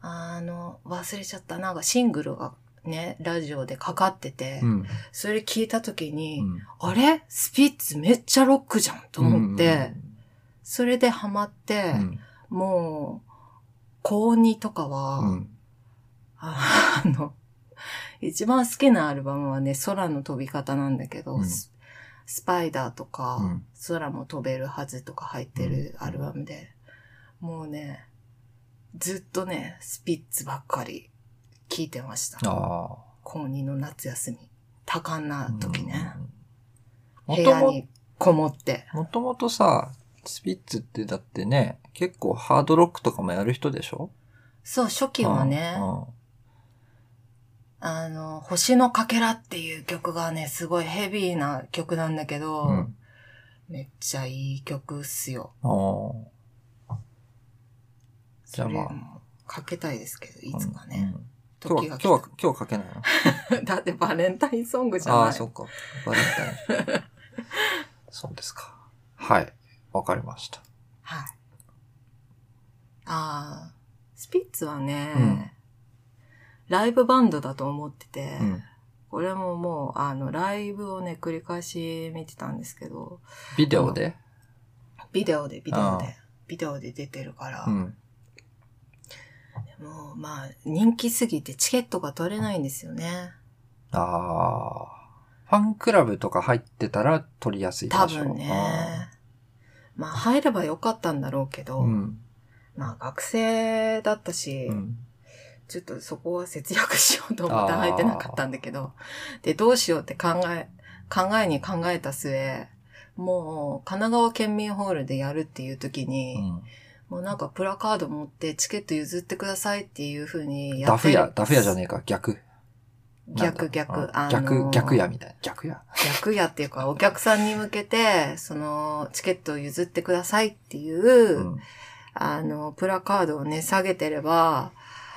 [0.00, 4.86] あの、忘れちゃった、なんかシングルがね、ラジオでかかってて、うん。
[5.12, 7.22] それ聞いた時に、うんあれ？
[7.28, 9.94] スピッツめっちゃロックじゃんと思って、
[10.62, 12.20] それでハマって、うん。
[12.50, 13.30] もう、
[14.02, 15.48] 高2とかは、うん。
[16.36, 17.32] あの、
[18.20, 21.72] 一番好きなアルバムはね、空の飛び方なんだけど、うんス
[22.26, 26.72] スパイダーとか、うん空も飛べるはずとか入ってるアルバムで、
[27.40, 28.06] もうね、
[28.96, 31.10] ずっとね、スピッツばっかり
[31.68, 32.38] 聴いてました。
[32.38, 34.38] 高2の夏休み。
[34.86, 36.14] 多感な時ね。
[37.26, 38.86] 部屋にこもって。
[38.94, 39.92] もともとさ、
[40.24, 44.08] スピッツってだってね、結構ハードロックとかもやる人でしょ？
[44.62, 46.04] そう、初期はね、うん
[47.86, 52.96] あの、星のかけらっていう曲がね、すごいヘビーな曲なんだけど、うん。
[53.68, 55.52] めっちゃいい曲っすよ。
[55.62, 56.98] ああ。
[58.46, 61.12] じゃあまあもかけたいですけど、いつかうんね。
[61.14, 61.26] うん
[61.66, 62.86] 今日は、今日は、今日かけない
[63.60, 63.64] の？
[63.64, 65.22] だってバレンタインソングじゃない。
[65.24, 65.64] ああ、そっか。
[66.04, 66.24] バレン
[66.86, 67.04] タイン。
[68.10, 68.76] そうですか。
[69.16, 69.52] はい。
[69.92, 70.62] わかりました。
[71.02, 71.24] はい。
[73.06, 73.72] ああ、
[74.14, 75.50] スピッツはね、うん
[76.74, 78.62] ライブバンドだと思ってて、うん。
[79.08, 83.20] これももう、あの、ライブをね、繰り返し見てたんですけど、
[83.56, 84.16] ビデオで？
[85.12, 86.16] ビデオで、ビデオあで、
[86.48, 87.96] ビデオで出てるから、うん。
[89.80, 93.30] もう、まあ、人気すぎてチケットが取れないんですよね。
[93.92, 95.04] ああ。
[95.46, 99.10] ファンクラブとか入ってたら取りやすい多分ね。
[99.94, 102.18] まあ、入ればよかったんだろうけど、うん。
[102.76, 104.98] まあ、学生だったし、うん。
[105.68, 108.92] ちょっとそこは節約しようと思って入ってなかったんだけど、
[109.42, 110.68] で、どうしようって考え、
[111.08, 112.66] 考えに考えた末、
[113.16, 116.62] もう、神奈川県民ホールでやるっていう時に、うん
[117.14, 122.38] もうなんかプラカード持ってチケット譲ってくださいっていう風にやってダフ屋、ダフ屋じゃねえか、逆。
[123.28, 125.34] 逆逆、あの逆、逆屋みたいな。
[125.40, 125.82] 逆屋。
[126.16, 131.58] 逆やっていうか、お客さんに向けて、その、チケットを譲ってくださいっていう、うん。
[132.12, 134.72] あの、プラカードをね、下げてれば、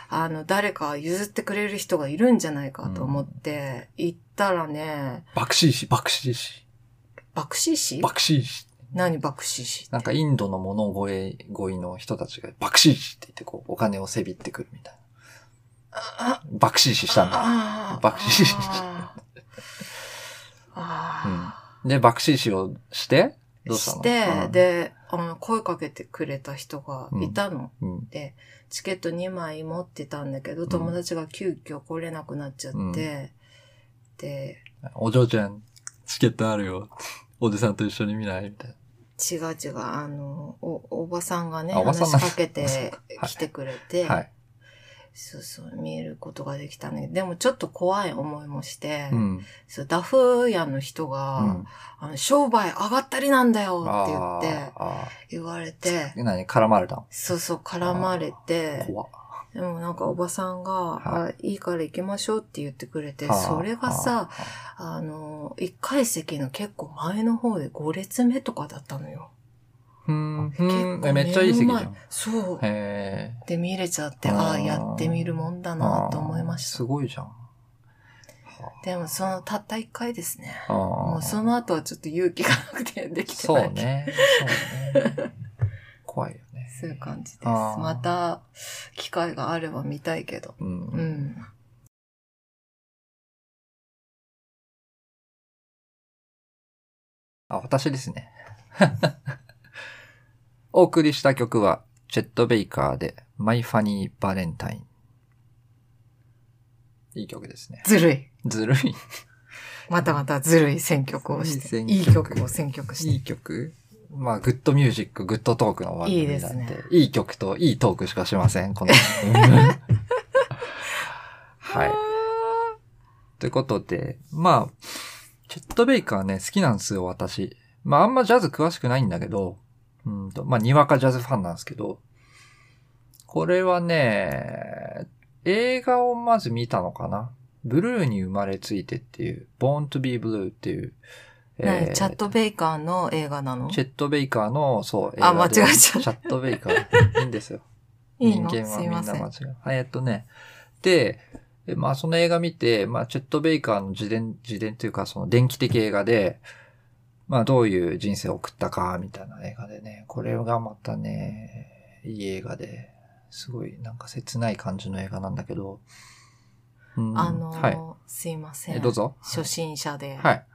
[0.09, 6.65] あの、誰か譲ってくれる人がいるんじゃないかと思って、行ったらね、爆死師、爆死師。
[7.33, 8.67] 爆死師爆死師。
[8.93, 9.91] 何爆死師って？
[9.91, 14.95] なんかインドの物声、語彙の人たちが爆死師って言ってこう、お金をせびってくるみたい
[15.91, 16.57] あな。
[16.57, 17.41] 爆死師したんだ。
[17.43, 20.75] あー爆死師あー。
[20.75, 23.97] あで、爆死師をして、ーどうしたの？
[23.97, 24.51] して、うん。
[24.51, 27.71] で、あの、声かけてくれた人がいたの。
[27.81, 28.09] うん。
[28.09, 28.35] で、
[28.69, 32.91] チケット2枚持ってたんだけど、ん友達が急遽来れなくなっちゃって、うん
[34.17, 34.57] で、
[34.95, 35.61] お嬢ちゃん、
[36.05, 36.89] チケットあるよ。
[37.39, 38.49] おじさんと一緒に見ない？
[38.49, 38.75] みたいな。
[39.19, 42.67] 違う違う、あの、お、おばさんがね、話しかけては
[43.25, 44.31] い来てくれて、はい。
[45.19, 47.07] そうそう、見ることができたね。
[47.07, 49.45] でもちょっと怖い思いもして、うん。
[49.67, 51.65] そうダフ屋の人が、うん。
[51.99, 54.73] あの商売上がったりなんだよって言って、
[55.31, 57.07] 言われて、ー何絡まれたの？
[57.09, 59.07] そうそう絡まれて、怖っ。
[59.55, 64.29] でもなんかおばさんが、はあいいから行きましょうって言ってくれて、はあそれがさ、
[64.75, 69.31] あの、一階席の結構前の方で5列目とかだったのよ。
[70.07, 71.13] うーん。
[71.13, 71.95] めっちゃいい席じゃん。
[72.09, 72.59] そう。
[72.61, 75.75] へで見れちゃって、あーああ、やってみるもんだえ。
[75.75, 76.83] なと思いましすた。
[76.85, 77.31] ごいじゃん。
[78.83, 80.55] でもそのたった一回ですね。
[80.67, 83.65] あもうその後はちょっと勇気がなくてできてない。
[83.65, 84.07] そうね。
[84.39, 85.33] そうね。
[86.05, 86.69] 怖いよね。
[86.79, 87.45] そういう感じです。
[87.45, 88.41] また、
[88.95, 90.55] 機会があれば見たいけど。
[90.59, 90.87] うん。
[90.87, 91.45] うん。
[97.49, 98.31] あ、私ですね。
[100.73, 104.87] お送りした曲は、チェット・ベイカーで、マイ・ファニー・バレンタイン。
[107.19, 107.83] いい曲ですね。
[107.85, 108.27] ずるい。
[108.45, 108.95] ずるい。
[109.89, 111.81] またまたずるい選曲をして。
[111.81, 113.11] いい曲曲を選曲して。
[113.11, 113.73] いい曲
[114.11, 116.57] まあ、 good music、good talk の番組なんで。
[116.57, 118.93] いいねいい曲といいトークしかしません、この。
[121.59, 121.91] はい。
[123.39, 124.73] ということで、まあ、
[125.47, 127.57] チェット・ベイカーね、好きなんですよ、私。
[127.83, 129.57] まあ、あんまジャズ詳しくないんだけど、
[130.07, 131.99] うんと、まあ、にわかジャズファンなんですけど、
[133.25, 135.07] これはね、
[135.43, 137.29] 映画をまず見たのかな
[137.65, 140.93] ブルーに生まれついてっていう、Born to be Blue っていう、
[141.59, 143.69] ねえーチャット・ベイカーの映画なの？
[143.69, 147.19] チェット・ベイカーの、そう、映あ画で間違えちゃったチャット・ベイカー。
[147.21, 147.61] いいんですよ。
[148.19, 148.49] いいの？
[148.49, 149.57] 人間はみんな間違う。
[149.61, 150.25] はい、えっとね。
[150.83, 151.19] で、
[151.65, 156.39] えまあその映画見て、まあチェット・ベイカーの自伝、自伝というかその電気的映画で、
[157.27, 162.91] まあどういう人生を送ったか、みたいな映画でね、これがまたね、いい映画で、
[163.29, 165.81] すごいなんか切ない感じの映画なんだけど、
[166.95, 167.77] うんあの、はい。
[168.07, 168.77] すいません。
[168.77, 169.15] え、どうぞ。
[169.21, 170.15] 初心者で。
[170.15, 170.45] はい。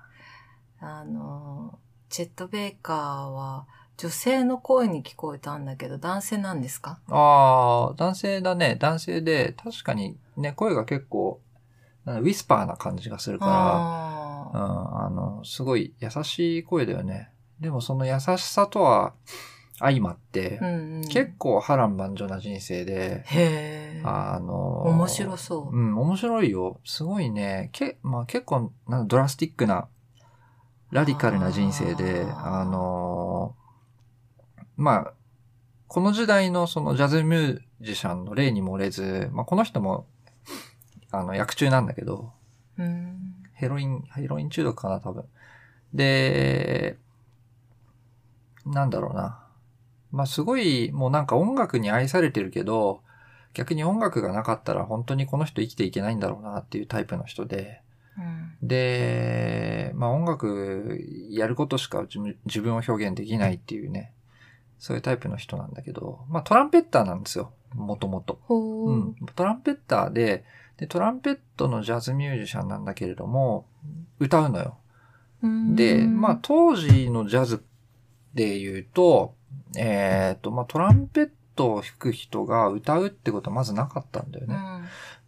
[0.80, 2.96] あの、チェット・ベイカー
[3.26, 3.66] は
[3.96, 6.98] 女性の声に聞こえたんだけど、男性なんですか？
[7.08, 8.76] ああ、男性だね。
[8.80, 11.40] 男性で、確かにね、声が結構、
[12.06, 13.52] ウィスパーな感じがするから、
[14.52, 17.30] うあん、あの、すごい優しい声だよね。
[17.60, 19.14] でもその優しさとは
[19.78, 23.24] 相まってー、うんうん、結構波乱万丈な人生で。
[24.04, 25.76] あの、面白そう。
[25.76, 26.80] うん、面白いよ。
[26.84, 29.88] すごいね、け、まあ結構、なんドラスティックな、
[30.90, 33.54] ラディカルな人生で、あの、
[34.76, 35.14] まあ、
[35.86, 40.06] この時代のそのジャズミュージシャンの例に漏れず、まあこの人も、
[41.10, 42.32] あの、役中なんだけど、
[42.78, 43.31] うん。
[43.62, 45.24] ヘロイン、ヘロイン中毒かな、多分。
[45.94, 46.98] で、
[48.66, 49.46] なんだろうな。
[50.10, 53.02] まあ、すごい、もうなんか音楽に愛されてるけど、
[53.54, 57.82] 逆に音楽がなかったら本当にこの人生きていけないんだろうなっていうタイプの人で、
[58.18, 58.20] う
[58.64, 58.66] ん。
[58.66, 60.98] で、まあ音楽
[61.30, 62.04] やることしか
[62.46, 64.12] 自分を表現できないっていうね、
[64.80, 68.40] そういうタイプの人なんだけど、まあトランペッターなんですよ、もともと。
[68.48, 70.44] うん、トランペッターで
[70.82, 73.66] で、トランペットのジャズミュージシャンなんだけれども、
[74.18, 74.78] 歌うのよ。
[75.40, 77.62] うんで、まあ、当時のジャズ
[78.34, 79.36] で言うと、
[79.78, 84.56] えっ、と、まあ、トランペットを弾く人が歌うってことはまずなかったんだよね。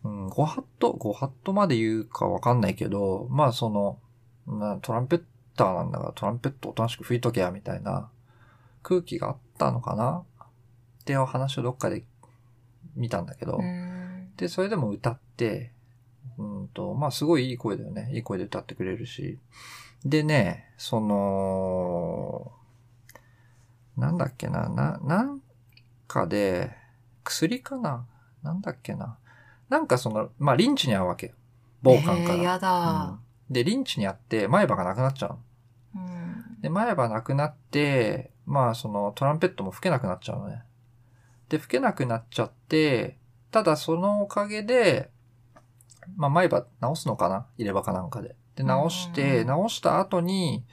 [0.03, 0.27] うん。
[0.27, 4.01] うん、5ハット、5ハットまで言うかわかんないけど、まあその、
[4.49, 5.23] なトランペッ
[5.55, 8.09] ターなんだからトランペットおとなしく吹いとけや、みたいな
[8.83, 10.25] 空気があったのかな？
[11.01, 12.03] っていう話をどっかで
[12.97, 14.04] 見たんだけど、うん
[14.37, 15.73] で、それでも歌って、
[16.39, 18.11] うんと、まあすごいいい声だよね。
[18.13, 19.39] いい声で歌ってくれるし。
[20.05, 22.53] でね、その、
[23.97, 25.41] なんだっけな、な、なん
[26.09, 26.77] かで、
[27.23, 28.07] 薬かな？
[28.43, 29.19] なんだっけな？
[29.69, 31.35] なんかその、まあリンチに遭うわけよ。
[31.83, 32.19] 暴漢から。
[32.19, 33.21] えーやだうん
[33.51, 35.27] で、リンチに遭って前歯がなくなっちゃ
[35.95, 36.03] うの。
[36.07, 36.09] う
[36.59, 36.61] ん。
[36.63, 40.63] で、前歯なくなって、まあそのトランペットも吹けなくなっちゃうのね。
[41.51, 43.19] で、吹けなくなっちゃって、
[43.55, 45.11] ただそのおかげで、
[46.17, 47.47] まあ前歯直すのかな？
[47.57, 48.35] 入れ歯かなんかで。
[48.57, 50.65] で、直して、うん直した後に、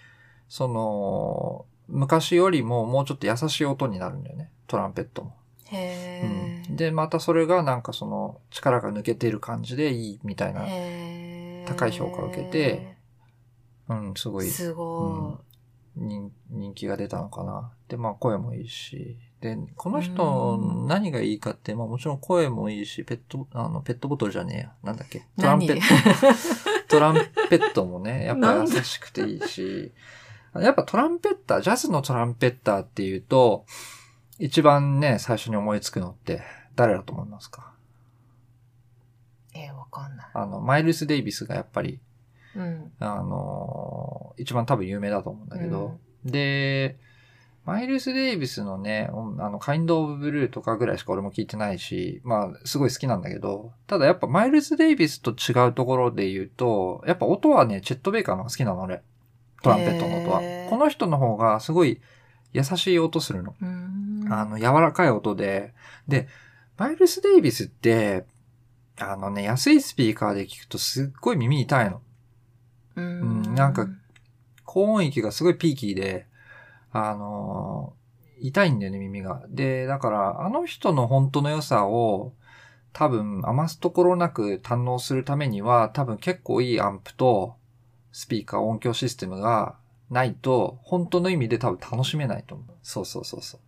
[0.49, 4.51] その、昔よりももうちょっと優しい音になるんだよね。
[4.65, 5.36] トランペットも。
[5.65, 10.63] へうん、で、またそれがなんかその力が抜けてる感じでいいみたいな。
[10.65, 11.63] え。
[11.67, 12.97] 高い評価を受けて
[13.89, 15.39] うん、すごいすご
[15.95, 17.73] 人人気が出たのかな。
[17.88, 19.19] で、まあ声もいいし。
[19.41, 24.73] で、このう人ん何がいいかって、まあもちろん声もいいし、ペット、あの、ペットボトルじゃねえや。
[24.83, 25.17] なんだっけ？
[25.17, 25.21] い。
[25.37, 27.15] トランペッ何ト、 トラン
[27.49, 29.91] ペットもね、やっぱ優しくていいし。
[30.55, 33.65] やっぱトランペッター、ジャズのトランペッターっていうと、
[34.37, 36.41] 一番ね、最初に思いつくのって
[36.75, 37.73] 誰だと思いますか？
[39.55, 40.27] えー、わかんない。
[40.33, 41.99] あの、マイルス・デイビスがやっぱり、
[42.55, 42.91] うん。
[42.99, 46.97] あのー一番多分有名だと思うんだけど、で、
[47.72, 59.01] マイルス・デイビスのね、うんあの、カインド・オブ・ブルーとかぐらいしか俺も聞いてないし、まあ、すごい好きなんだけど、ただやっぱマイルス・デイビスと違うところで言うと、やっぱ音はね、チェット・ベイカーの方が好きなの、俺。
[59.63, 60.41] トランペットの音は。
[60.69, 62.01] この人の方がすごい
[62.51, 63.55] 優しい音するの。
[64.30, 65.74] あの、柔らかい音で、
[66.09, 66.28] で、
[66.78, 68.26] マイルス・デイビスって、
[68.99, 72.01] あのね、安いスピーカーで聞くとすっごい耳痛いの。
[72.97, 73.88] ううんなんか
[74.65, 76.28] 高音域がすごいピーキーで、
[76.91, 78.01] あのー
[78.41, 79.43] 痛いんだよね、耳が。
[79.49, 82.33] で、だから、あの人の本当の良さを、
[82.91, 87.55] 多分、余すところなく堪能するためには、多分結構いいアンプと、
[88.11, 89.75] スピーカー、音響システムが
[90.09, 92.75] ないと、本当の意味で多分楽しめないと思う。
[92.81, 93.59] そうそうそうそう。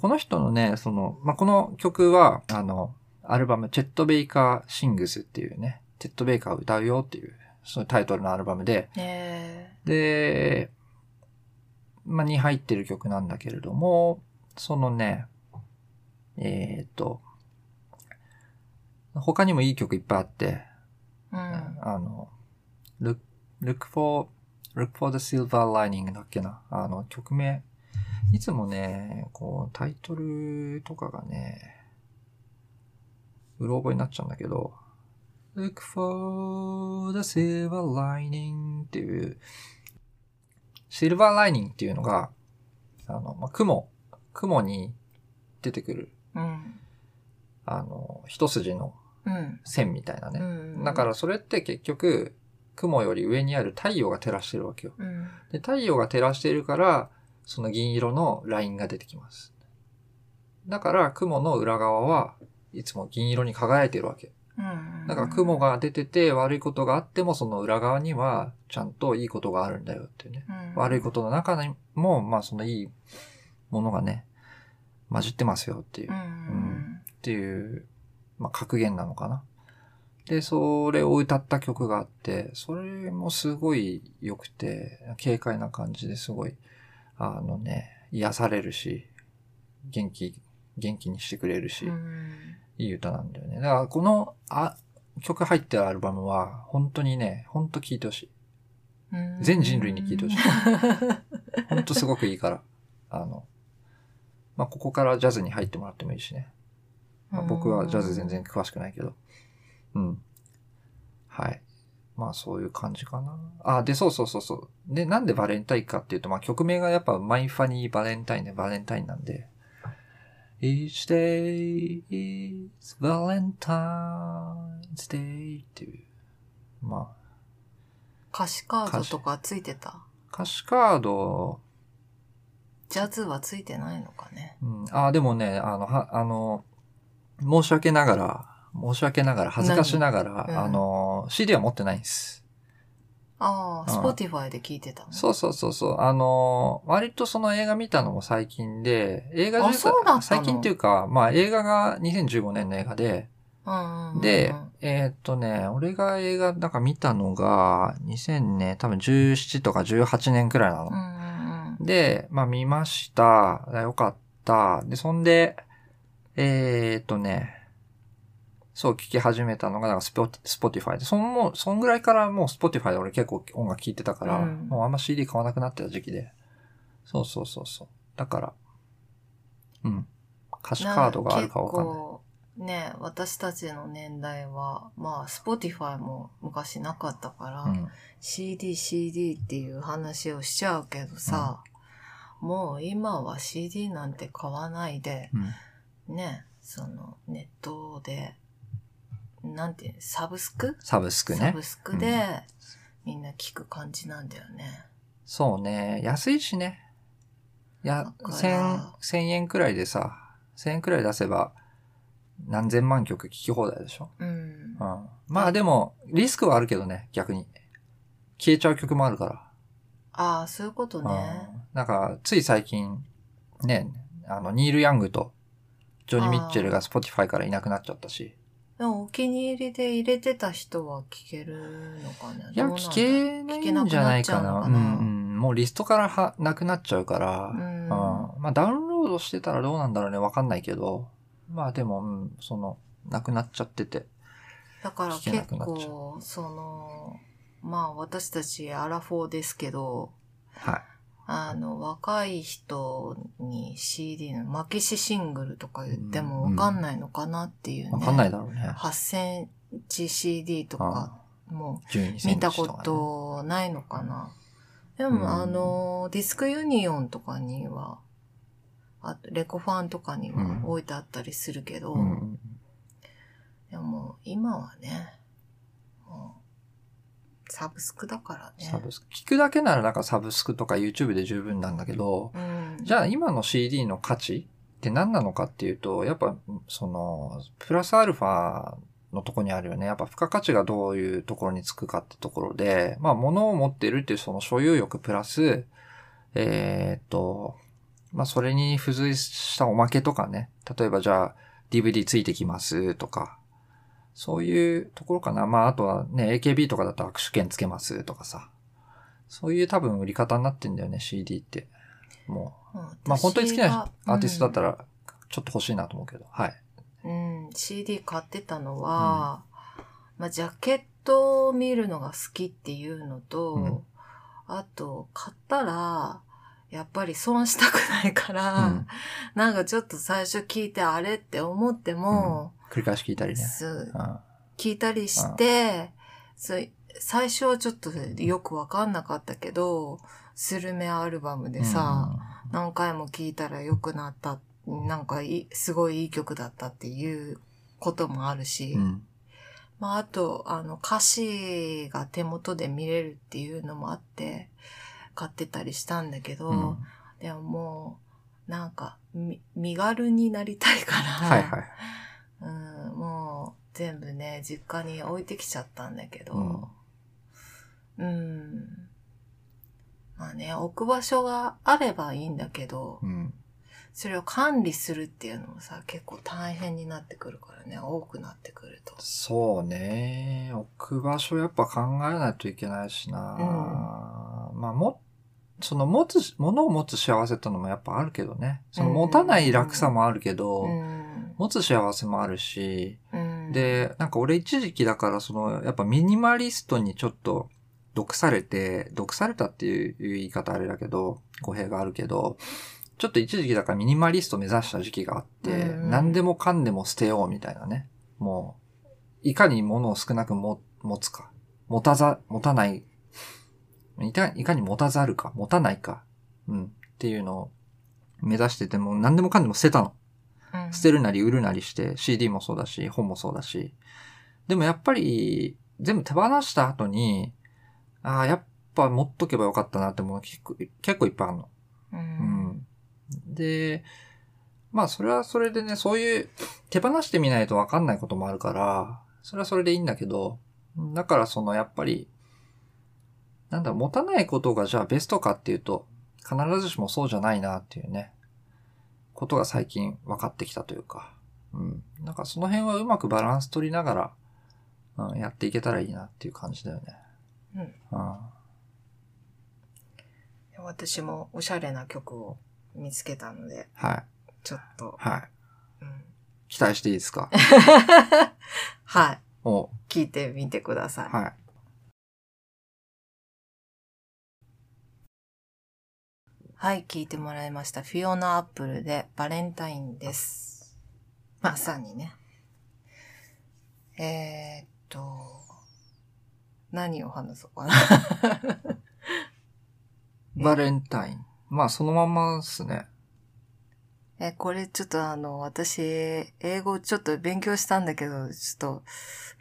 [0.00, 10.70] この人のね、その、まあ、この曲は、あの、アルバム、チェット・ベイカー・シングスっていうね、チェット・ベイカーを歌うよっていう、そのタイトルのアルバムで、えで、
[12.04, 14.20] まあ、に入ってる曲なんだけれども、
[14.56, 15.26] そのね、
[16.36, 17.20] えーっと、
[19.14, 21.78] 他にもいい曲いっぱいあって、ー、うん。
[21.82, 22.28] あの、
[23.00, 23.18] look,
[23.62, 24.28] look for,
[24.74, 26.62] look for the silver lining だっけな。
[26.70, 27.62] あの、曲名、
[28.32, 31.76] いつもね、こう、タイトルとかがね、
[33.58, 34.72] うろ覚えになっちゃうんだけど、
[35.54, 39.36] look for the silver lining っていう、
[40.92, 42.28] シルバーライニングっていうのが、
[43.06, 43.88] あの、まあ、雲、
[44.34, 44.92] 雲に
[45.62, 46.78] 出てくる、うん。
[47.64, 48.92] あの、一筋の
[49.24, 49.58] うん。
[49.64, 50.40] 線みたいなね。
[50.40, 50.84] うん。
[50.84, 52.34] だからそれって結局、
[52.76, 54.92] 雲より上にある太陽が照らしてるわけよ。
[54.98, 55.30] うん。
[55.50, 57.08] で、太陽が照らしているから、
[57.46, 59.54] その銀色のラインが出てきます。
[60.68, 62.34] だから雲の裏側は
[62.74, 64.30] いつも銀色に輝いてるわけ。
[64.58, 65.06] うん。
[65.06, 70.44] だから雲が出てて悪いことがあってもその裏側にはちゃんといいことがあるんだよっていうね。
[70.48, 72.88] うん、悪いことの中にも、まあそのいい
[73.70, 74.24] ものがね、
[75.10, 77.00] 混じってますよっていうう、ん。
[77.10, 77.86] っていう、
[78.38, 79.42] まあ格言なのかな。
[80.26, 86.54] で、それを歌った曲があって、それもすごい良くて、軽快な感じですごい、
[87.18, 89.06] あのね、癒されるし、
[89.90, 90.34] 元気、
[90.78, 92.56] 元気にしてくれるし、うん。
[92.78, 93.56] いい歌なんだよね。
[93.56, 94.76] だからこの、あ、
[95.20, 98.30] 曲入ってるアルバムは、本当にね、本当聴いてほしい。
[99.12, 100.36] うん全人類に聞いてほしい
[101.68, 102.62] 本当すごくいいから。
[103.10, 103.44] あの、
[104.56, 106.50] まあ、ここからジャズに入ってもらってもいいしね。
[107.30, 109.14] まあ、僕はジャズ全然詳しくないけど。
[109.94, 110.22] うん。
[111.28, 111.60] はい。
[112.16, 113.38] まあそういう感じかな。
[113.64, 114.68] あ、で、そうそうそうそう。
[114.86, 119.48] で、なんでバレンタインかっていうと、まあ曲名がやっぱマイファニーバレンタインでバレンタインなんで。
[120.64, 123.58] Each day is Valentine's
[125.10, 126.04] Day っていう。
[126.80, 127.16] まあ、
[128.32, 129.96] 歌詞カードとかついてた？
[130.32, 131.58] 歌詞カード、
[132.88, 134.56] ジャズはついてないのかね。
[134.62, 136.64] うん、あ、でもね、あの、は、あの、
[137.40, 138.46] 申し訳ながら、
[138.80, 142.41] 申し訳ながら、恥ずかしながら、何うんあの、CD は持ってないんです。
[143.44, 145.12] ああ、スうんポティファイで聞いてたの？
[145.12, 146.00] そうそうそうそう。
[146.00, 150.22] あの、割とその映画見たのも最近で、映画あそうだったの？
[150.22, 153.28] 最近っていうか、まあ映画が2015年の映画で、
[153.66, 154.20] うんうんうん。
[154.20, 160.88] で、えーっとね、俺が映画なんか見たのが、2000年、多分17とか18年くらいなの。
[160.88, 161.86] うんうんうん。
[161.86, 163.62] で、まあ見ました。
[163.82, 164.14] よかっ
[164.44, 164.82] た。
[164.84, 165.56] で、そんで、
[166.36, 167.61] えー、っとね、
[168.74, 176.32] そう聞き始めたのが、なんかスポスポティファイで、そんもう、そんぐらいからもうスポティファイで俺結構音楽聴いてたから、うんもうあんま CD 買わなくなってた時期で。
[177.04, 177.88] そうそうそうそう。
[178.16, 178.52] だから、
[179.84, 180.06] うん。
[180.64, 181.86] 歌詞カードがあるかわかんない。
[181.86, 182.22] 結構
[182.56, 187.88] ね、私たちの年代は、まあ、スポティファイも昔なかったから、うん
[188.20, 191.64] CD、CD っていう話をしちゃうけどさ、
[192.40, 195.30] もう今は CD なんて買わないで、
[196.08, 196.14] うん。
[196.14, 198.36] ね、そのネットで、
[199.42, 200.76] なんていうサブスク？
[200.80, 201.62] サブスクねサブ。
[201.62, 202.42] スクで、
[203.04, 204.84] みんな聞く感じなんだよね。
[205.24, 206.00] そうね。
[206.04, 206.78] 安いしね。
[207.84, 210.16] いや千、千円くらいでさ、
[210.54, 211.52] 千円くらい出せば、
[212.46, 214.10] 何千万曲聴き放題でしょ？
[214.18, 214.32] うんう。
[214.32, 214.76] ん。
[215.28, 217.48] まあでも、リスクはあるけどね、逆に。
[218.38, 219.48] 消えちゃう曲もあるから。
[220.12, 221.48] ああ、そういうことね。
[221.52, 221.62] うん。
[221.72, 223.04] なんか、つい最近、
[223.64, 223.88] ね、
[224.28, 225.32] あの、ニール・ヤングと、
[226.06, 228.36] ジョニー・ミッチェルが Spotify からいなくなっちゃったし。
[228.90, 231.56] お気に入りで入れてた人は聞ける
[232.02, 234.62] のかねいや、聞けないんじゃないかな。
[234.62, 235.38] うん。
[235.38, 237.52] もうリストからはなくなっちゃうから。
[237.54, 240.18] うんまあダウンロードしてたらどうなんだろうね。
[240.18, 241.08] わかんないけど。
[241.52, 242.78] まあでも、うん、その、
[243.08, 244.06] なくなっちゃってて。
[244.82, 247.20] だから結構、その、
[247.62, 250.10] まあ私たちアラフォーですけど、
[250.54, 250.91] はい。
[251.26, 256.56] あの、若い人に CD のマキシシングルとか言ってもうん。
[256.56, 257.90] わかんないのかなっていうね。
[257.92, 258.60] わかんないだろうね。
[258.76, 259.50] 8セン
[259.88, 264.34] チ CD とかも12センチ見たことないのかな。
[264.98, 265.28] でも、うん。
[265.28, 267.98] あの、ディスクユニオンとかには、
[269.00, 270.64] あとレコファンとかにはうん。
[270.64, 272.38] 置いてあったりするけど、うんうん。
[273.70, 275.14] でも今はね、
[276.06, 276.41] もう
[277.52, 278.64] サブスクだからね。
[278.64, 279.06] サブスク。
[279.14, 282.78] 聞くだけならなんかサブスクとか YouTube で十分なんだけど、うん。
[282.82, 284.48] じゃあ今の CD の価値
[284.78, 286.34] って何なのかっていうと、やっぱ
[286.66, 288.76] その、プラスアルファ
[289.12, 289.84] のとこにあるよね。
[289.84, 295.66] やっぱ付加価値がどういうところにつくかってところで、まあ物を持ってるっていうその所有欲プラス、
[296.34, 297.56] えーっと、
[298.14, 300.48] まあそれに付随したおまけとかね。
[300.78, 301.34] 例えばじゃあ
[301.70, 303.36] DVD ついてきますとか、
[304.14, 305.46] そういうところかな。
[305.46, 308.48] まああとはね、AKB とかだと握手券つけますとかさ。
[309.28, 311.66] そういう多分売り方になってんだよね、CD って。
[312.26, 312.78] もう。
[312.78, 314.78] うんまあ本当に好きなアーティストだったら、ら、
[315.30, 316.26] ちょっと欲しいなと思うけど。
[316.30, 316.54] はい。
[317.04, 319.44] うん、CD 買ってたのは、
[320.18, 323.82] まあジャケットを見るのが好きっていうのと、うん
[324.46, 326.20] あと、買ったら、
[326.68, 328.86] やっぱり損したくないから、うん
[329.34, 333.36] なんかちょっと最初聞いてあれって思っても、繰り返し聞いたりね。
[333.36, 334.18] すうん。
[334.56, 335.90] 聞いたりして、
[336.36, 336.68] そう
[336.98, 339.98] 最初はちょっとよくわかんなかったけど、
[340.34, 342.08] スルメアルバムでさ、
[342.50, 345.20] 何回も聞いたら良くなった、なんか
[345.52, 347.38] すごいいい曲だったっていう
[347.78, 349.02] こともあるし、うん、うん。
[349.78, 354.48] まああと、あの歌詞が手元で見れるっていうのもあって、
[355.14, 356.76] 買ってたりしたんだけど、うん
[357.20, 357.98] でもも
[358.48, 361.64] う、なんか、み身軽になりたいから、はいはい。
[362.42, 366.68] うん、もう全部ね、実家に置いてきちゃったんだけど、
[367.98, 368.88] うん。
[370.18, 373.32] まあね、置く場所があればいいんだけど、うん。
[373.94, 378.94] それを管理するっていうのもさ、結構大変になってくるからね、多くなってくると。
[378.98, 380.50] そうね。
[380.54, 383.18] 置く場所やっぱ考えないといけないしな。
[384.54, 385.00] まあも、
[385.60, 388.62] その持つ、物を持つ幸せってのもやっぱあるけどね。
[388.70, 391.01] その持たない楽さもあるけど、うん。
[391.42, 397.48] 持つ幸せもあるし、うん、で、なんか俺一時期だからその、やっぱミニマリストにちょっと
[397.94, 402.36] 毒されて、毒されたっていう言い方あれだけど、語弊があるけど、
[402.96, 407.88] ちょっと一時期だからミニマリスト目指した時期があって、うん何でもかんでも捨てようみたいなね。
[408.20, 408.88] もう、
[409.22, 411.32] いかに物を少なくも持つか。
[411.66, 412.84] 持たざ、持たない。
[414.00, 416.04] いかいかに持たざるか、持たないか。
[416.46, 416.64] うん。
[416.66, 416.68] っ
[416.98, 417.50] ていうのを
[418.20, 419.94] 目指してても、何でもかんでも捨てたの。
[420.72, 423.74] うん、捨てるなり売るなりして、CD もそうだし、本もそうだし。
[424.48, 427.32] でもやっぱり、全部手放した後に、
[428.02, 428.44] ああ、やっ
[428.74, 431.48] ぱ持っとけばよかったなってもの結構結構いっぱいあるの。
[431.92, 431.96] う。
[431.96, 432.66] うんん。
[433.26, 433.84] で、
[434.72, 436.28] まあそれはそれでね、そういう
[436.70, 440.38] 手放してみないとわかんないこともあるから、それはそれでいいんだけど、
[440.94, 442.08] だからそのやっぱり、
[443.50, 445.86] なんだ、持たないことがじゃあベストかっていうと、
[446.18, 448.12] 必ずしもそうじゃないなっていうね、
[449.22, 451.12] ことが最近分かってきたというか、
[451.54, 451.84] うん。
[452.00, 456.96] なんかその辺はうまくバランス取りながら、うん、やっていけたらいいなっていう感じだよね。
[457.54, 458.02] うんう
[460.60, 460.64] ん。
[460.64, 462.36] 私もおしゃれな曲を
[462.74, 464.04] 見つけたので、はい。
[464.42, 465.22] ちょっと、はい。
[465.82, 466.04] うん、
[466.48, 467.30] 期待していいですか？
[468.82, 469.20] はい。
[469.44, 471.08] お聞いてみてください。
[471.10, 471.32] はい。
[476.62, 477.82] はい、聞いてもらいました。
[477.82, 480.78] フィオナアップルでバレンタインです。
[481.40, 482.14] まさにね。
[483.98, 485.00] えー、っと、
[486.70, 487.74] 何を話そうかな。
[490.40, 491.26] バレンタイン。
[491.50, 492.86] まあ、そのまんまっすね。
[494.20, 495.82] え、これちょっとあの、私、
[496.38, 498.82] 英語ちょっと勉強したんだけど、ちょっと、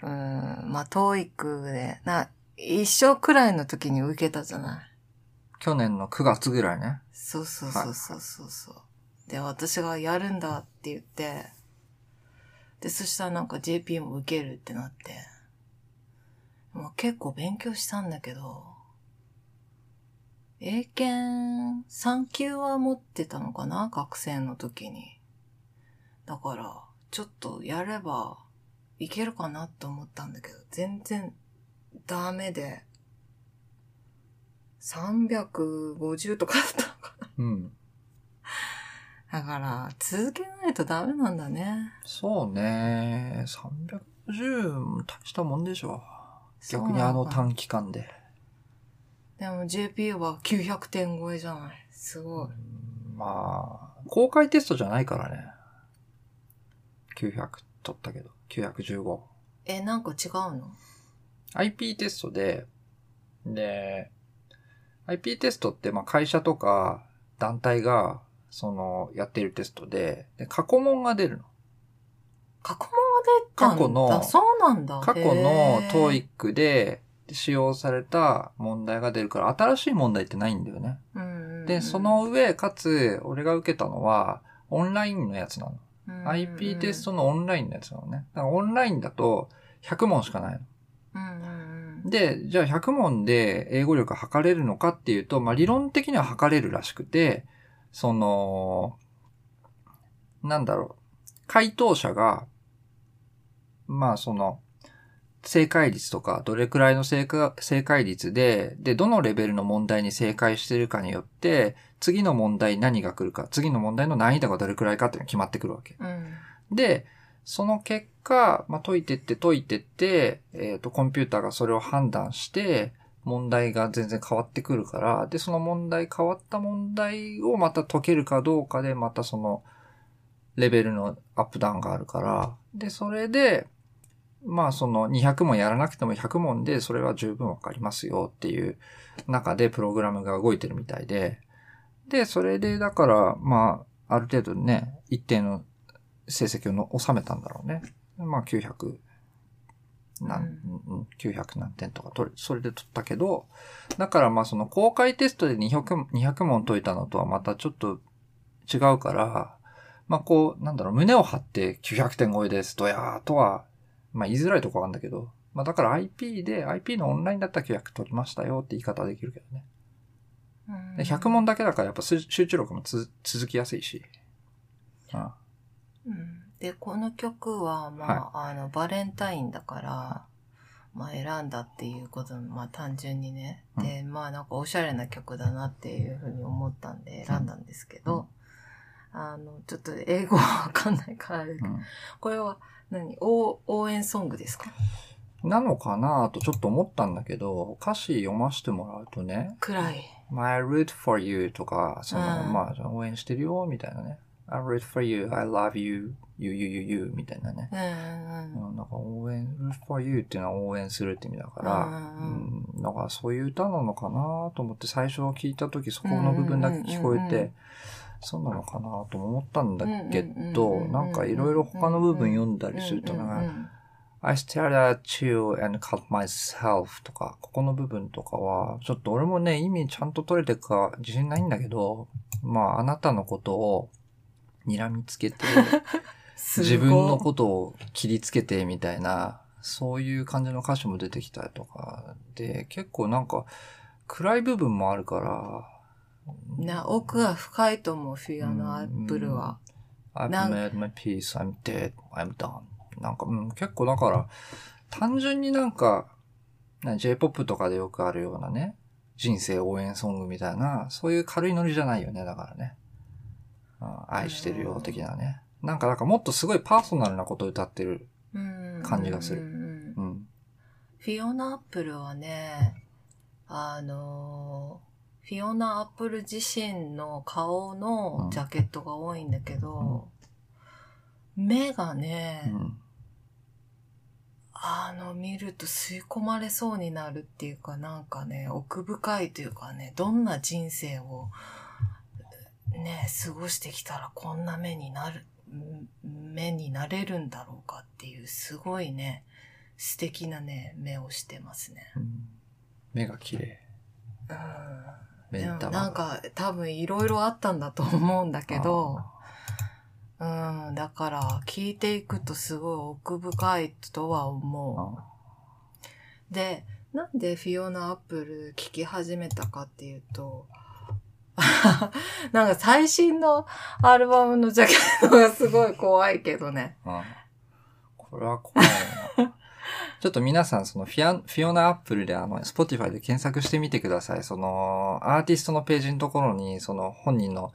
[0.02, 4.92] うーん、まあ、トーイックで、な、一生くらいの時に受けたじゃない。
[5.62, 7.02] 去年の9月ぐらいね。
[7.32, 8.20] そうそうそうそう。
[8.20, 8.76] そうそう。
[9.30, 11.46] で、私がやるんだって言って、
[12.82, 15.16] で、そしたらなんか JP も受けるってなって、
[16.74, 18.66] もう結構勉強したんだけど、
[20.60, 23.90] 英検3級は持ってたのかな？
[23.94, 25.18] 学生の時に。
[26.26, 28.40] だから、ちょっとやれば
[29.00, 31.34] いけるかなと思ったんだけど、全然
[32.08, 32.84] ダメで、
[34.82, 37.21] 350とかだったのかな？
[37.38, 37.72] うん。
[39.32, 41.94] だから、続けないとダメなんだね。
[42.06, 43.46] そうね。
[43.48, 46.02] 300 10、大したもんでしょ。
[46.70, 48.10] 逆にあの短期間で。
[49.40, 51.88] でも JP は900点超えじゃない。
[51.92, 52.48] すごい。
[53.16, 55.46] まあ、公開テストじゃないからね。
[57.18, 57.50] 900
[57.84, 59.20] 取ったけど、915。
[59.66, 60.72] え、なんか違うの
[61.54, 62.66] ？IP テストで、
[63.46, 64.12] で、
[65.08, 67.04] IP テストって、まあ会社とか
[67.42, 68.22] 団体が、
[68.52, 71.44] その、やってるテストで、で過去問が出るの。
[72.62, 72.96] 過去問が
[73.40, 73.76] 出たんだ。
[73.76, 75.00] 過去のそうなんだ。
[75.00, 81.00] 過去の TOEIC で使用された問題が出るから、新しい問題ってないんだよね。
[81.66, 86.30] で、そ、の上、かつ、俺が受けたのは、オンラインのやつなの。
[86.30, 88.26] IP テストのオンラインのやつなのね。
[88.36, 89.50] だからオンラインだと
[89.82, 90.60] 100問しかないの。
[92.06, 97.46] で、じゃあ100問で英語力測れるのかっていうと、まあ理論的には測れるらしくて、
[97.92, 98.98] その、
[100.44, 102.46] なんだろう、回答者が、
[103.88, 104.60] まあその、
[105.44, 115.96] 正解率とか、どれくらいの正解正解率で、で、どのレベルの問題に正解してるかによって、次の問題何が来るか、次の問題の難易度がどれくらいかっていうのが決まってくるわけ。
[116.00, 116.34] うん。
[116.76, 117.06] で、
[117.44, 122.94] その結果、まあ、解いてって解いてって、えっ、と、コンピューターがそれを判断して、
[123.24, 129.64] 問題が全然変わってくるから、で、その問題、変わった問題をまた解けるかどうかで、またその、
[130.56, 133.68] レベルのアップダウンがあるから、で、それで、
[134.44, 138.76] まあその200問やらなくても100問でそれは十分わかりますよっていう
[139.28, 141.40] 中でプログラムが動いてるみたいで、
[142.08, 145.64] で、それでだから、まあ、ある程度ね、一定の
[146.28, 147.82] 成績を収めたんだろうね。
[148.26, 148.98] まあ900
[150.22, 153.48] 何、うん、900何点とか取れ、それで取ったけど、
[153.98, 158.00] だからまあその公開テストで200、200問解いたのとはまたちょっと
[158.72, 159.58] 違うから、
[160.08, 163.66] まあこう、なんだろう、胸を張って900点超えです、ドヤーとは、
[164.14, 169.66] まあ言いづらいとこあるんだけど、まあだから IP で、IP のオンラインだったら900取りましたよって言い方はできるけどね。
[170.70, 174.02] うんで100問だけだからやっぱす集中力もつ続きやすいし。
[175.12, 175.36] あ
[176.06, 180.26] うんで、この曲は、まあ、あの、バレンタインだから、
[180.94, 183.66] まあ、選んだっていうことの、まあ、単純にね。
[183.78, 188.28] で、まあ、なんか、おしゃれな曲だなっていうふうに思ったんで、選んだんですけど、
[189.12, 191.60] あの、ちょっと英語はわかんないからうん。
[192.20, 192.58] これは
[192.92, 194.72] 何、応応援ソングですか？
[195.44, 200.04] なのかなとちょっと思ったんだけど、歌詞読ませてもらうとね、暗い。
[200.30, 202.54] My root for you とか、その、うん。
[202.54, 204.20] まあ、応援してるよ、みたいなね。
[204.54, 207.70] I root for you, I love you, you, you, you, you, みたいなね。
[207.72, 217.52] うんうんうん、なんか応援、root for you っていうのは応援するって意味だから、うんうんうん、だからそういう歌なのかなと思って最初聞いた時そこの部分だけ聞こえて、
[218.20, 220.24] そうなのかなとも思ったんだけ
[220.54, 223.72] ど、うんなんかいろいろ他の部分読んだりするとなんか、
[224.20, 232.08] I stared at you and cut myself とか、ここの部分とかは、ちょっと俺もね、意味ちゃんと取れてるか自信ないんだけど、
[232.44, 233.90] まあ、あなたのことを
[234.68, 235.38] 睨みつけて、
[236.58, 243.46] 自分のことを切りつけてみたいな、そういう感じの歌詞も出てきたりとか、で、結構なんか、
[244.08, 245.68] 暗い部分もあるから、
[246.58, 249.60] な、奥が深いと思う、フィアのアップルは。
[250.14, 252.62] I've made my peace, I'm dead, I'm done.
[253.00, 254.28] なんか、うん、結構だから、
[254.90, 256.08] 単純になんか、
[256.84, 258.76] な J-POP とかでよくあるようなね、
[259.18, 262.76] 人生応援ソングみたいな、そういう軽いノリじゃないよね、だからね。
[263.82, 265.42] うん愛してるよ、的なね。
[265.62, 268.08] なんか、なんかもっとすごいパーソナルなことを歌ってる。
[268.34, 269.62] うん感じがするうんうんうん
[269.96, 270.28] うん。
[270.98, 272.86] フィオナ・アップルはね、
[273.48, 280.10] あのー、フィオナ・アップル自身の顔のジャケットが多いんだけど、
[281.36, 282.78] 目がね、うん。
[284.54, 291.30] あの、見ると吸い込まれそうになるっていうか、なんかね、奥深いというかね、どんな人生を、
[292.72, 299.24] ね、過ごしてきたらこんな目になる、ん目になれるんだろうかっていう、すごいね、
[299.78, 301.92] 素敵なね、目をしてますね。
[301.96, 302.28] うん
[302.94, 303.60] 目が綺麗。
[304.30, 304.38] うん。
[305.32, 309.00] 目なんか多分いろいろあったんだと思うんだけど、
[310.20, 315.04] うん、だから聞いていくとすごい奥深いとは思
[316.32, 316.34] う。
[316.34, 320.48] で、なんでフィオナ・アップル聴き始めたかっていうと、
[322.32, 323.46] なんか最新の
[323.82, 326.78] アルバムのジャケットがすごい怖いけどね。
[326.86, 327.04] あ
[327.98, 328.68] これは怖い
[329.18, 329.34] な。
[330.02, 334.24] ちょっと皆さん、そのフィア、フィオナアップルであの、スポティファイで検索してみてください。
[334.24, 337.54] その、アーティストのページのところに、その、本人の